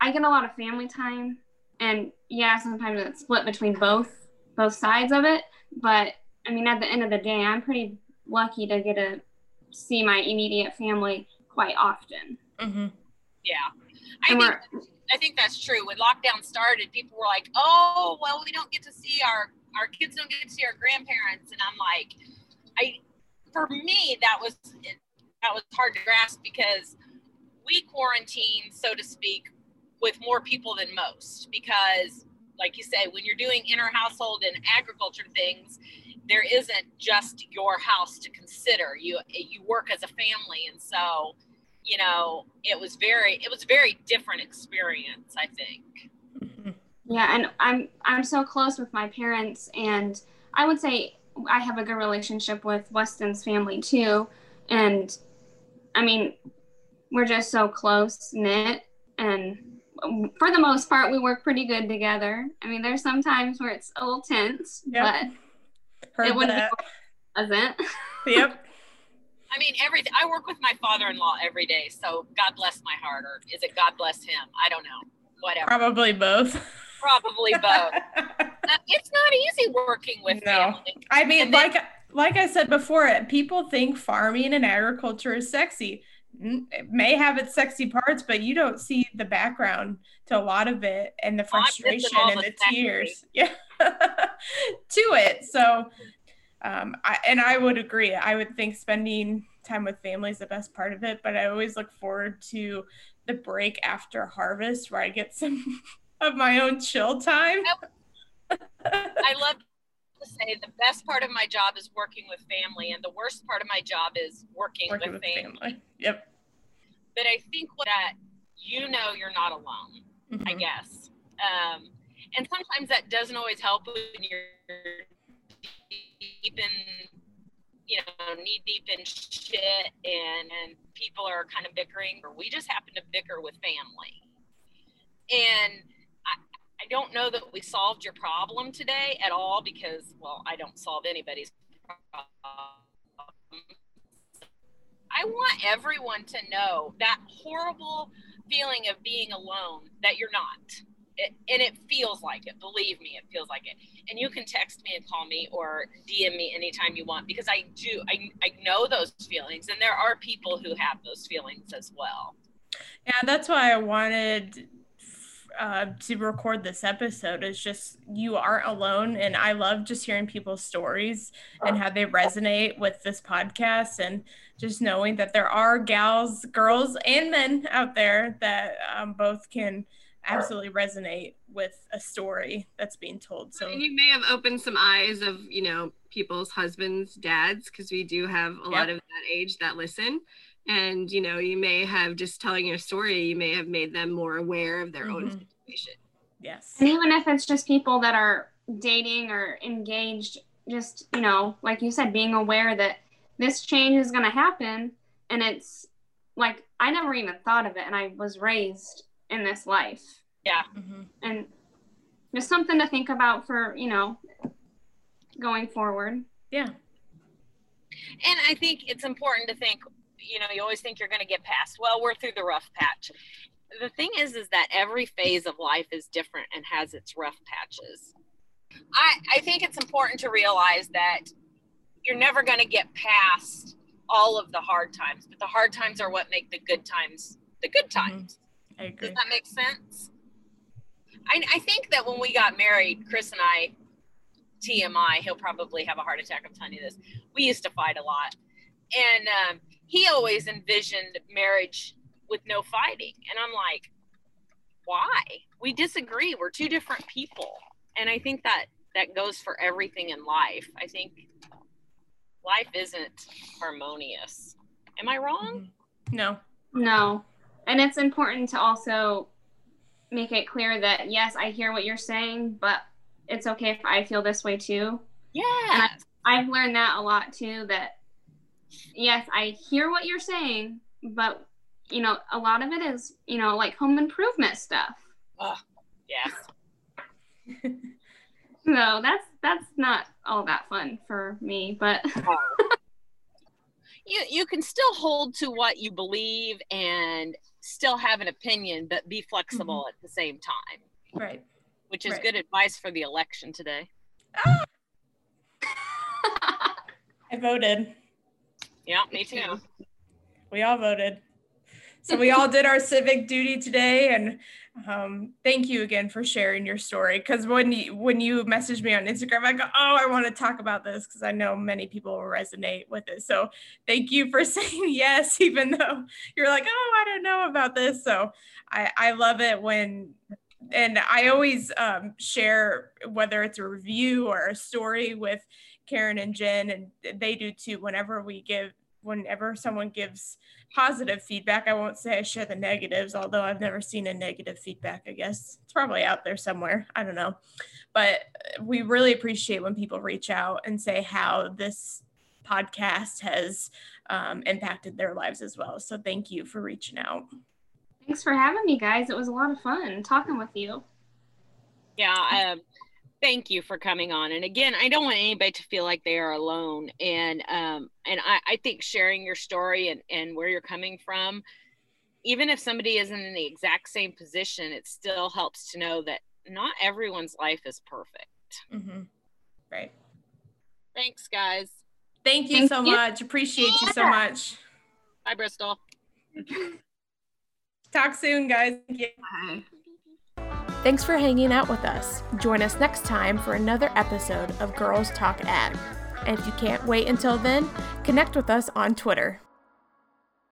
i 0.00 0.12
get 0.12 0.22
a 0.22 0.28
lot 0.28 0.44
of 0.44 0.54
family 0.54 0.86
time 0.86 1.38
and 1.84 2.12
yeah 2.28 2.58
sometimes 2.58 3.00
it's 3.00 3.20
split 3.20 3.44
between 3.44 3.74
both 3.74 4.10
both 4.56 4.74
sides 4.74 5.12
of 5.12 5.24
it. 5.24 5.42
But 5.80 6.14
i 6.46 6.52
mean 6.52 6.66
at 6.66 6.80
the 6.80 6.86
end 6.86 7.02
of 7.02 7.10
the 7.10 7.18
day 7.18 7.42
i'm 7.42 7.62
pretty 7.62 7.98
lucky 8.28 8.66
to 8.66 8.80
get 8.80 8.94
to 8.94 9.20
see 9.70 10.02
my 10.02 10.18
immediate 10.18 10.74
family 10.76 11.28
quite 11.48 11.74
often. 11.78 12.38
Mm-hmm. 12.60 12.86
yeah. 13.44 13.68
I 14.28 14.38
think 14.38 14.54
i 15.12 15.16
think 15.18 15.36
that's 15.36 15.62
true. 15.62 15.86
When 15.86 15.96
lockdown 15.98 16.42
started 16.42 16.90
people 16.92 17.18
were 17.18 17.26
like 17.26 17.48
oh 17.54 18.18
well 18.20 18.42
we 18.44 18.52
don't 18.52 18.70
get 18.70 18.82
to 18.84 18.92
see 18.92 19.20
our 19.26 19.50
our 19.78 19.88
kids 19.88 20.14
don't 20.16 20.30
get 20.30 20.40
to 20.42 20.50
see 20.50 20.64
our 20.64 20.74
grandparents. 20.78 21.52
And 21.52 21.60
i'm 21.60 21.78
like 21.78 22.14
i 22.78 22.98
for 23.52 23.68
me 23.68 24.16
that 24.20 24.38
was 24.40 24.56
that 25.42 25.52
was 25.52 25.62
hard 25.74 25.94
to 25.94 26.00
grasp 26.04 26.40
because 26.42 26.96
we 27.66 27.82
quarantined 27.82 28.72
so 28.72 28.94
to 28.94 29.04
speak 29.04 29.44
with 30.04 30.18
more 30.20 30.40
people 30.40 30.74
than 30.74 30.94
most 30.94 31.48
because 31.50 32.26
like 32.58 32.76
you 32.76 32.84
say 32.84 33.06
when 33.10 33.24
you're 33.24 33.42
doing 33.46 33.62
inner 33.72 33.90
household 33.92 34.44
and 34.46 34.62
agriculture 34.78 35.24
things 35.34 35.78
there 36.28 36.44
isn't 36.50 36.84
just 36.98 37.46
your 37.50 37.78
house 37.78 38.18
to 38.18 38.30
consider. 38.30 38.96
You 38.98 39.18
you 39.28 39.62
work 39.66 39.90
as 39.92 40.02
a 40.02 40.08
family. 40.08 40.66
And 40.70 40.80
so 40.80 41.34
you 41.84 41.98
know 41.98 42.46
it 42.62 42.78
was 42.78 42.96
very 42.96 43.34
it 43.44 43.50
was 43.50 43.64
a 43.64 43.66
very 43.66 43.98
different 44.06 44.40
experience 44.40 45.34
i 45.36 45.46
think. 45.46 45.82
Yeah 47.04 47.34
and 47.34 47.50
i'm 47.60 47.88
i'm 48.04 48.24
so 48.24 48.42
close 48.42 48.78
with 48.78 48.92
my 48.92 49.08
parents. 49.08 49.70
And 49.74 50.20
i 50.54 50.66
would 50.66 50.80
say 50.80 51.16
i 51.50 51.58
have 51.58 51.78
a 51.78 51.84
good 51.84 51.96
relationship 51.96 52.64
with 52.64 52.90
weston's 52.90 53.44
family 53.44 53.80
too. 53.80 54.26
And 54.70 55.16
i 55.94 56.02
mean 56.02 56.34
we're 57.12 57.26
just 57.26 57.50
so 57.50 57.68
close 57.68 58.30
knit 58.32 58.82
and 59.18 59.73
for 60.38 60.50
the 60.50 60.58
most 60.58 60.88
part, 60.88 61.10
we 61.12 61.18
work 61.18 61.42
pretty 61.42 61.66
good 61.66 61.88
together. 61.88 62.46
I 62.62 62.66
mean, 62.68 62.82
there's 62.82 63.02
some 63.02 63.22
times 63.22 63.60
where 63.60 63.70
it's 63.70 63.92
a 63.96 64.04
little 64.04 64.22
tense, 64.22 64.82
Yep. 64.86 65.04
but 65.04 66.08
Heard 66.14 66.26
it 66.28 66.34
wouldn't 66.34 66.56
that. 66.56 66.70
be 66.78 66.84
pleasant. 67.34 67.76
Yep. 68.26 68.64
I 69.54 69.58
mean, 69.58 69.74
everything. 69.84 70.12
I 70.20 70.26
work 70.26 70.46
with 70.46 70.56
my 70.62 70.72
father-in-law 70.80 71.34
every 71.46 71.66
day, 71.66 71.88
so 71.90 72.26
God 72.36 72.56
bless 72.56 72.80
my 72.84 72.94
heart, 73.02 73.24
or 73.24 73.40
is 73.54 73.62
it 73.62 73.76
God 73.76 73.92
bless 73.98 74.24
him? 74.24 74.40
I 74.64 74.68
don't 74.70 74.82
know. 74.82 75.10
Whatever. 75.40 75.66
Probably 75.66 76.12
both. 76.12 76.52
Probably 77.00 77.52
both. 77.62 77.62
Uh, 78.16 78.78
it's 78.88 79.10
not 79.12 79.32
easy 79.34 79.70
working 79.72 80.22
with 80.24 80.42
No. 80.44 80.52
family. 80.52 80.96
I 81.10 81.24
mean, 81.24 81.42
And 81.42 81.54
then- 81.54 81.72
like 81.72 81.82
like 82.12 82.36
I 82.36 82.46
said 82.46 82.70
before, 82.70 83.08
people 83.28 83.68
think 83.68 83.96
farming 83.98 84.54
and 84.54 84.64
agriculture 84.64 85.34
is 85.34 85.50
sexy. 85.50 86.02
It 86.40 86.90
may 86.90 87.14
have 87.16 87.38
its 87.38 87.54
sexy 87.54 87.86
parts, 87.86 88.22
but 88.22 88.40
you 88.42 88.54
don't 88.54 88.80
see 88.80 89.08
the 89.14 89.24
background 89.24 89.98
to 90.26 90.38
a 90.38 90.42
lot 90.42 90.68
of 90.68 90.84
it 90.84 91.14
and 91.22 91.38
the 91.38 91.44
Oh, 91.44 91.48
frustration 91.48 92.10
and 92.18 92.40
the 92.40 92.50
the 92.50 92.54
tears. 92.70 93.24
Yeah. 93.34 93.50
to 93.80 95.00
it. 95.12 95.44
So 95.44 95.86
um 96.62 96.96
I, 97.04 97.18
and 97.26 97.40
I 97.40 97.58
would 97.58 97.78
agree. 97.78 98.14
I 98.14 98.34
would 98.36 98.56
think 98.56 98.76
spending 98.76 99.46
time 99.66 99.84
with 99.84 99.96
family 100.02 100.30
is 100.30 100.38
the 100.38 100.46
best 100.46 100.74
part 100.74 100.92
of 100.92 101.02
it, 101.04 101.20
but 101.22 101.36
I 101.36 101.46
always 101.46 101.76
look 101.76 101.92
forward 101.92 102.42
to 102.50 102.84
the 103.26 103.34
break 103.34 103.78
after 103.82 104.26
harvest 104.26 104.90
where 104.90 105.00
I 105.00 105.08
get 105.08 105.34
some 105.34 105.64
of 106.20 106.34
my 106.36 106.60
own 106.60 106.80
chill 106.80 107.20
time. 107.20 107.58
I 108.84 109.34
love 109.40 109.56
to 110.20 110.28
say 110.28 110.56
the 110.60 110.72
best 110.78 111.04
part 111.06 111.22
of 111.22 111.30
my 111.30 111.46
job 111.46 111.74
is 111.76 111.90
working 111.94 112.24
with 112.28 112.40
family, 112.50 112.92
and 112.92 113.02
the 113.02 113.10
worst 113.10 113.46
part 113.46 113.62
of 113.62 113.68
my 113.68 113.80
job 113.80 114.12
is 114.16 114.44
working, 114.54 114.88
working 114.90 115.12
with, 115.12 115.22
with 115.22 115.34
family. 115.34 115.58
family. 115.58 115.82
Yep. 115.98 116.28
But 117.16 117.26
I 117.26 117.38
think 117.50 117.70
that 117.84 118.14
you 118.56 118.88
know 118.88 119.12
you're 119.16 119.32
not 119.32 119.52
alone. 119.52 120.04
I 120.46 120.54
Mhm. 120.54 120.58
guess. 120.58 121.10
Um, 121.38 121.90
and 122.36 122.48
sometimes 122.48 122.88
that 122.88 123.08
doesn't 123.08 123.36
always 123.36 123.60
help 123.60 123.86
when 123.86 123.94
you're 124.18 125.06
deep 125.90 126.58
in, 126.58 127.08
you 127.86 127.98
know, 127.98 128.34
knee 128.34 128.62
deep 128.66 128.88
in 128.88 129.04
shit 129.04 129.92
and, 130.04 130.50
and 130.50 130.76
people 130.94 131.24
are 131.26 131.44
kind 131.44 131.66
of 131.66 131.74
bickering, 131.74 132.20
or 132.24 132.32
we 132.32 132.48
just 132.50 132.68
happen 132.68 132.94
to 132.94 133.02
bicker 133.12 133.40
with 133.40 133.54
family. 133.62 134.23
Don't 136.94 137.12
know 137.12 137.28
that 137.28 137.52
we 137.52 137.60
solved 137.60 138.04
your 138.04 138.12
problem 138.12 138.70
today 138.70 139.18
at 139.26 139.32
all 139.32 139.62
because, 139.64 140.14
well, 140.20 140.44
I 140.46 140.54
don't 140.54 140.78
solve 140.78 141.02
anybody's 141.10 141.50
problem. 141.84 142.28
I 145.10 145.24
want 145.24 145.60
everyone 145.66 146.22
to 146.26 146.38
know 146.52 146.94
that 147.00 147.18
horrible 147.26 148.12
feeling 148.48 148.82
of 148.88 149.02
being 149.02 149.32
alone 149.32 149.90
that 150.04 150.18
you're 150.18 150.30
not. 150.30 150.60
It, 151.16 151.34
and 151.48 151.60
it 151.60 151.76
feels 151.90 152.22
like 152.22 152.46
it. 152.46 152.60
Believe 152.60 153.00
me, 153.00 153.18
it 153.20 153.24
feels 153.32 153.48
like 153.48 153.62
it. 153.64 153.76
And 154.08 154.16
you 154.16 154.30
can 154.30 154.44
text 154.44 154.80
me 154.84 154.92
and 154.94 155.04
call 155.08 155.26
me 155.26 155.48
or 155.50 155.86
DM 156.08 156.36
me 156.36 156.52
anytime 156.54 156.94
you 156.94 157.04
want 157.04 157.26
because 157.26 157.48
I 157.48 157.64
do. 157.74 158.04
I, 158.08 158.30
I 158.40 158.52
know 158.62 158.86
those 158.86 159.12
feelings, 159.28 159.66
and 159.66 159.82
there 159.82 159.94
are 159.94 160.14
people 160.14 160.58
who 160.58 160.76
have 160.76 160.98
those 161.04 161.26
feelings 161.26 161.72
as 161.72 161.90
well. 161.98 162.36
Yeah, 163.04 163.14
that's 163.24 163.48
why 163.48 163.72
I 163.72 163.78
wanted 163.78 164.68
uh, 165.58 165.86
to 166.00 166.16
record 166.16 166.62
this 166.62 166.84
episode. 166.84 167.44
Is 167.44 167.62
just 167.62 167.98
you 168.12 168.36
aren't 168.36 168.66
alone, 168.66 169.16
and 169.16 169.36
I 169.36 169.52
love 169.52 169.84
just 169.84 170.04
hearing 170.04 170.26
people's 170.26 170.62
stories 170.62 171.32
and 171.64 171.76
how 171.76 171.90
they 171.90 172.06
resonate 172.06 172.78
with 172.78 173.02
this 173.02 173.20
podcast, 173.20 173.98
and 173.98 174.24
just 174.58 174.80
knowing 174.80 175.16
that 175.16 175.32
there 175.32 175.48
are 175.48 175.78
gals, 175.78 176.44
girls, 176.46 176.96
and 177.04 177.30
men 177.30 177.66
out 177.70 177.94
there 177.94 178.36
that 178.40 178.76
um, 178.96 179.14
both 179.14 179.50
can 179.50 179.84
absolutely 180.26 180.70
resonate 180.70 181.34
with 181.52 181.86
a 181.92 182.00
story 182.00 182.66
that's 182.78 182.96
being 182.96 183.18
told. 183.18 183.54
So 183.54 183.68
And 183.68 183.82
you 183.82 183.94
may 183.94 184.08
have 184.08 184.22
opened 184.30 184.60
some 184.60 184.76
eyes 184.78 185.22
of, 185.22 185.40
you 185.48 185.62
know, 185.62 185.92
people's 186.10 186.50
husbands, 186.50 187.14
dads, 187.14 187.70
because 187.70 187.90
we 187.90 188.04
do 188.04 188.26
have 188.26 188.56
a 188.64 188.68
lot 188.68 188.88
of 188.88 188.96
that 188.96 189.30
age 189.30 189.58
that 189.58 189.76
listen. 189.76 190.20
And, 190.68 191.10
you 191.10 191.20
know, 191.20 191.38
you 191.38 191.56
may 191.56 191.84
have 191.84 192.16
just 192.16 192.40
telling 192.40 192.66
your 192.66 192.78
story, 192.78 193.24
you 193.24 193.36
may 193.36 193.54
have 193.54 193.68
made 193.68 193.94
them 193.94 194.10
more 194.10 194.36
aware 194.38 194.80
of 194.80 194.92
their 194.92 195.10
own 195.10 195.28
Mhm. 195.28 195.46
situation. 195.66 195.92
yes, 196.40 196.76
And 196.80 196.88
even 196.88 197.10
if 197.12 197.26
it's 197.28 197.46
just 197.46 197.66
people 197.66 198.00
that 198.00 198.14
are 198.14 198.52
dating 198.78 199.30
or 199.30 199.58
engaged, 199.62 200.38
just, 200.68 201.08
you 201.14 201.20
know, 201.20 201.56
like 201.62 201.82
you 201.82 201.90
said, 201.90 202.12
being 202.12 202.34
aware 202.34 202.74
that 202.76 202.98
this 203.38 203.64
change 203.64 203.96
is 203.96 204.10
going 204.10 204.24
to 204.24 204.30
happen. 204.30 204.92
And 205.30 205.42
it's 205.42 205.86
like, 206.36 206.64
I 206.80 206.90
never 206.90 207.14
even 207.14 207.38
thought 207.44 207.66
of 207.66 207.76
it. 207.76 207.84
And 207.86 207.94
I 207.94 208.08
was 208.08 208.38
raised 208.38 209.04
in 209.30 209.44
this 209.44 209.66
life. 209.66 210.02
Mhm. 210.46 211.08
And 211.22 211.46
just 212.34 212.48
something 212.48 212.78
to 212.78 212.86
think 212.86 213.08
about 213.08 213.46
for, 213.46 213.74
you 213.76 213.88
know, 213.88 214.18
going 215.40 215.68
forward. 215.68 216.24
yeah, 216.50 216.68
And 218.26 218.40
I 218.48 218.54
think 218.54 218.84
it's 218.88 219.04
important 219.04 219.48
to 219.48 219.54
think, 219.54 219.80
you 220.28 220.38
know, 220.38 220.46
you 220.54 220.62
always 220.62 220.80
think 220.80 220.98
you're 220.98 221.08
going 221.08 221.20
to 221.20 221.26
get 221.26 221.44
past. 221.44 221.76
Well, 221.80 222.00
we're 222.00 222.14
through 222.14 222.32
the 222.36 222.44
rough 222.44 222.70
patch. 222.74 223.10
The 223.80 223.88
thing 223.88 224.10
is, 224.18 224.34
is 224.34 224.48
that 224.50 224.68
every 224.70 225.06
phase 225.06 225.46
of 225.46 225.54
life 225.58 225.86
is 225.90 226.06
different 226.06 226.46
and 226.54 226.64
has 226.70 226.94
its 226.94 227.14
rough 227.16 227.36
patches. 227.46 228.14
I, 228.94 229.36
I 229.36 229.40
think 229.40 229.62
it's 229.62 229.76
important 229.76 230.20
to 230.20 230.30
realize 230.30 230.88
that 230.88 231.20
you're 232.04 232.16
never 232.16 232.42
going 232.42 232.58
to 232.58 232.66
get 232.66 232.86
past 232.94 233.76
all 234.08 234.38
of 234.38 234.52
the 234.52 234.60
hard 234.60 234.92
times, 234.92 235.26
but 235.26 235.38
the 235.38 235.46
hard 235.46 235.72
times 235.72 236.00
are 236.00 236.10
what 236.10 236.26
make 236.30 236.50
the 236.50 236.58
good 236.58 236.84
times 236.84 237.38
the 237.62 237.68
good 237.68 237.90
mm-hmm. 237.90 238.10
times. 238.10 238.38
I 238.78 238.84
agree. 238.84 239.08
Does 239.08 239.16
that 239.16 239.28
make 239.28 239.46
sense? 239.46 240.10
I, 241.28 241.42
I 241.54 241.58
think 241.60 241.90
that 241.90 242.06
when 242.06 242.20
we 242.20 242.32
got 242.32 242.58
married, 242.58 243.04
Chris 243.08 243.32
and 243.32 243.40
I, 243.40 243.72
TMI, 244.60 245.22
he'll 245.22 245.36
probably 245.36 245.84
have 245.84 245.98
a 245.98 246.02
heart 246.02 246.20
attack. 246.20 246.42
I'm 246.46 246.54
telling 246.54 246.74
you 246.74 246.80
this. 246.80 246.96
We 247.34 247.44
used 247.44 247.62
to 247.64 247.70
fight 247.70 247.96
a 247.96 248.02
lot. 248.02 248.36
And 248.96 249.28
um, 249.28 249.60
he 249.86 250.06
always 250.08 250.46
envisioned 250.46 251.18
marriage 251.32 251.94
with 252.28 252.40
no 252.46 252.62
fighting. 252.62 253.14
And 253.30 253.38
I'm 253.38 253.52
like, 253.52 253.90
why? 254.84 255.22
We 255.60 255.72
disagree. 255.72 256.34
We're 256.38 256.50
two 256.50 256.68
different 256.68 257.06
people. 257.06 257.52
And 257.96 258.10
I 258.10 258.18
think 258.18 258.42
that 258.42 258.66
that 258.94 259.14
goes 259.14 259.38
for 259.38 259.60
everything 259.60 260.10
in 260.10 260.24
life. 260.24 260.68
I 260.80 260.86
think 260.86 261.12
life 262.44 262.68
isn't 262.74 263.26
harmonious. 263.60 264.56
Am 265.00 265.08
I 265.08 265.18
wrong? 265.18 265.70
No, 266.12 266.38
No. 266.72 267.24
And 267.66 267.80
it's 267.80 267.96
important 267.96 268.50
to 268.50 268.60
also 268.60 269.28
make 270.10 270.32
it 270.32 270.46
clear 270.46 270.80
that, 270.80 271.10
yes, 271.10 271.34
I 271.34 271.50
hear 271.50 271.72
what 271.72 271.84
you're 271.84 271.96
saying, 271.96 272.58
but 272.60 272.82
it's 273.26 273.46
okay 273.46 273.70
if 273.70 273.80
I 273.84 274.04
feel 274.04 274.22
this 274.22 274.44
way 274.44 274.56
too. 274.56 275.00
Yeah. 275.32 275.88
I've 276.26 276.48
learned 276.48 276.76
that 276.76 276.96
a 276.98 277.00
lot 277.00 277.32
too 277.32 277.66
that, 277.68 277.96
yes, 278.94 279.26
I 279.34 279.56
hear 279.68 279.90
what 279.90 280.06
you're 280.06 280.18
saying, 280.18 280.80
but, 281.02 281.46
you 281.90 282.02
know, 282.02 282.18
a 282.32 282.38
lot 282.38 282.62
of 282.62 282.72
it 282.72 282.82
is, 282.82 283.14
you 283.26 283.38
know, 283.38 283.56
like 283.56 283.76
home 283.76 283.98
improvement 283.98 284.56
stuff. 284.56 284.94
Yes. 286.08 286.32
no, 288.64 289.00
that's 289.02 289.26
that's 289.42 289.66
not 289.76 290.06
all 290.24 290.44
that 290.44 290.66
fun 290.68 290.98
for 291.06 291.36
me, 291.40 291.76
but 291.78 292.04
you 294.06 294.24
you 294.30 294.46
can 294.46 294.62
still 294.62 294.94
hold 294.94 295.34
to 295.34 295.50
what 295.50 295.78
you 295.78 295.90
believe 295.90 296.60
and 296.70 297.36
still 297.60 297.96
have 297.96 298.20
an 298.20 298.28
opinion 298.28 298.86
but 298.88 299.08
be 299.08 299.22
flexible 299.22 299.80
mm-hmm. 299.80 299.88
at 299.88 300.02
the 300.02 300.08
same 300.08 300.38
time 300.38 300.80
right. 301.14 301.42
which 301.88 302.04
is 302.04 302.12
Right. 302.12 302.22
good 302.22 302.34
advice 302.34 302.78
for 302.78 302.90
the 302.90 303.02
election 303.02 303.52
today 303.52 303.88
ah! 304.44 304.64
I 307.32 307.36
voted. 307.36 307.94
Yeah 308.86 309.02
me 309.12 309.24
too 309.24 309.60
we 310.54 310.62
all 310.62 310.78
voted. 310.78 311.18
So 312.02 312.16
we 312.16 312.30
all 312.30 312.46
did 312.46 312.64
our 312.64 312.78
civic 312.78 313.26
duty 313.26 313.58
today, 313.58 314.14
and 314.14 314.38
um, 314.86 315.32
thank 315.42 315.68
you 315.68 315.82
again 315.82 316.08
for 316.08 316.22
sharing 316.22 316.64
your 316.64 316.78
story. 316.78 317.18
Because 317.18 317.44
when 317.46 317.72
you 317.72 317.96
when 317.96 318.20
you 318.20 318.44
message 318.44 318.82
me 318.82 318.94
on 318.94 319.06
Instagram, 319.06 319.42
I 319.44 319.52
go, 319.54 319.64
"Oh, 319.64 319.98
I 320.00 320.06
want 320.06 320.26
to 320.26 320.30
talk 320.30 320.60
about 320.60 320.84
this," 320.84 321.06
because 321.06 321.24
I 321.24 321.32
know 321.32 321.56
many 321.56 321.88
people 321.88 322.12
will 322.12 322.20
resonate 322.20 322.88
with 322.88 323.08
it. 323.08 323.22
So 323.22 323.48
thank 323.86 324.12
you 324.12 324.30
for 324.30 324.44
saying 324.44 324.84
yes, 324.88 325.40
even 325.40 325.72
though 325.72 326.04
you're 326.36 326.50
like, 326.50 326.66
"Oh, 326.68 326.92
I 327.00 327.04
don't 327.06 327.22
know 327.24 327.48
about 327.48 327.74
this." 327.74 328.04
So 328.04 328.30
I 328.70 328.90
I 328.96 329.10
love 329.12 329.40
it 329.40 329.60
when. 329.60 330.14
And 330.72 330.98
I 330.98 331.28
always 331.28 331.72
um, 331.76 332.14
share 332.18 332.90
whether 333.08 333.42
it's 333.42 333.58
a 333.58 333.66
review 333.66 334.28
or 334.28 334.48
a 334.48 334.54
story 334.54 335.14
with 335.14 335.40
Karen 335.86 336.18
and 336.18 336.34
Jen, 336.34 336.70
and 336.70 337.20
they 337.20 337.34
do 337.34 337.52
too. 337.52 337.78
Whenever 337.78 338.22
we 338.22 338.42
give, 338.42 338.72
whenever 339.02 339.54
someone 339.54 339.90
gives 339.90 340.38
positive 340.74 341.22
feedback. 341.22 341.68
I 341.68 341.74
won't 341.74 341.98
say 341.98 342.18
I 342.18 342.22
share 342.22 342.46
the 342.46 342.56
negatives, 342.56 343.14
although 343.14 343.42
I've 343.42 343.60
never 343.60 343.80
seen 343.80 344.06
a 344.06 344.14
negative 344.14 344.58
feedback, 344.58 345.02
I 345.06 345.12
guess. 345.12 345.58
It's 345.62 345.72
probably 345.72 346.02
out 346.02 346.24
there 346.24 346.36
somewhere. 346.36 346.86
I 346.96 347.04
don't 347.04 347.14
know. 347.14 347.36
But 347.92 348.20
we 348.60 348.82
really 348.82 349.12
appreciate 349.12 349.62
when 349.62 349.74
people 349.74 350.00
reach 350.00 350.30
out 350.30 350.62
and 350.64 350.80
say 350.80 351.02
how 351.02 351.50
this 351.56 352.02
podcast 352.44 353.20
has 353.20 353.70
um, 354.10 354.42
impacted 354.46 354.96
their 354.96 355.14
lives 355.14 355.40
as 355.42 355.56
well. 355.56 355.78
So 355.78 355.96
thank 355.96 356.30
you 356.30 356.44
for 356.44 356.60
reaching 356.60 356.98
out. 356.98 357.22
Thanks 358.06 358.22
for 358.22 358.32
having 358.32 358.64
me, 358.64 358.78
guys. 358.78 359.10
It 359.10 359.16
was 359.16 359.28
a 359.28 359.32
lot 359.32 359.50
of 359.50 359.60
fun 359.60 360.02
talking 360.02 360.38
with 360.38 360.50
you. 360.54 360.82
Yeah, 361.96 362.52
um, 362.52 362.60
thank 363.22 363.50
you 363.50 363.62
for 363.62 363.78
coming 363.78 364.12
on. 364.12 364.32
And 364.32 364.44
again, 364.44 364.74
I 364.74 364.88
don't 364.88 365.04
want 365.04 365.16
anybody 365.16 365.52
to 365.52 365.62
feel 365.64 365.84
like 365.84 366.02
they 366.04 366.18
are 366.18 366.32
alone. 366.32 366.90
And 367.00 367.42
um, 367.48 367.88
and 368.06 368.20
I, 368.24 368.40
I 368.46 368.58
think 368.62 368.82
sharing 368.82 369.24
your 369.24 369.34
story 369.34 369.88
and, 369.88 370.02
and 370.10 370.36
where 370.36 370.48
you're 370.48 370.60
coming 370.60 370.98
from, 371.02 371.42
even 372.24 372.50
if 372.50 372.58
somebody 372.58 372.98
isn't 372.98 373.18
in 373.18 373.34
the 373.34 373.46
exact 373.46 373.88
same 373.88 374.12
position, 374.12 374.72
it 374.72 374.86
still 374.86 375.30
helps 375.30 375.72
to 375.72 375.78
know 375.78 376.02
that 376.02 376.20
not 376.48 376.72
everyone's 376.82 377.36
life 377.38 377.60
is 377.64 377.80
perfect. 377.86 378.26
Mm-hmm. 378.72 379.02
Right. 379.72 379.92
Thanks, 380.94 381.26
guys. 381.28 381.70
Thank 382.24 382.50
you 382.50 382.58
Thank 382.58 382.68
so 382.68 382.82
you. 382.82 382.92
much. 382.92 383.20
Appreciate 383.20 383.72
you 383.80 383.92
so 383.92 384.08
much. 384.08 384.56
Bye, 385.24 385.34
Bristol. 385.34 385.78
Talk 387.94 388.14
soon, 388.14 388.48
guys. 388.48 388.74
Thank 388.88 389.00
you. 389.00 389.06
Bye. 389.18 389.62
Thanks 390.82 391.04
for 391.04 391.16
hanging 391.16 391.52
out 391.52 391.68
with 391.68 391.84
us. 391.84 392.22
Join 392.38 392.60
us 392.60 392.78
next 392.78 393.04
time 393.04 393.38
for 393.38 393.54
another 393.54 393.90
episode 393.94 394.50
of 394.60 394.74
Girls 394.74 395.10
Talk 395.12 395.40
Ag. 395.44 395.76
And 396.26 396.38
if 396.38 396.44
you 396.44 396.52
can't 396.54 396.84
wait 396.86 397.06
until 397.06 397.38
then, 397.38 397.70
connect 398.02 398.34
with 398.34 398.50
us 398.50 398.68
on 398.74 398.94
Twitter. 398.94 399.40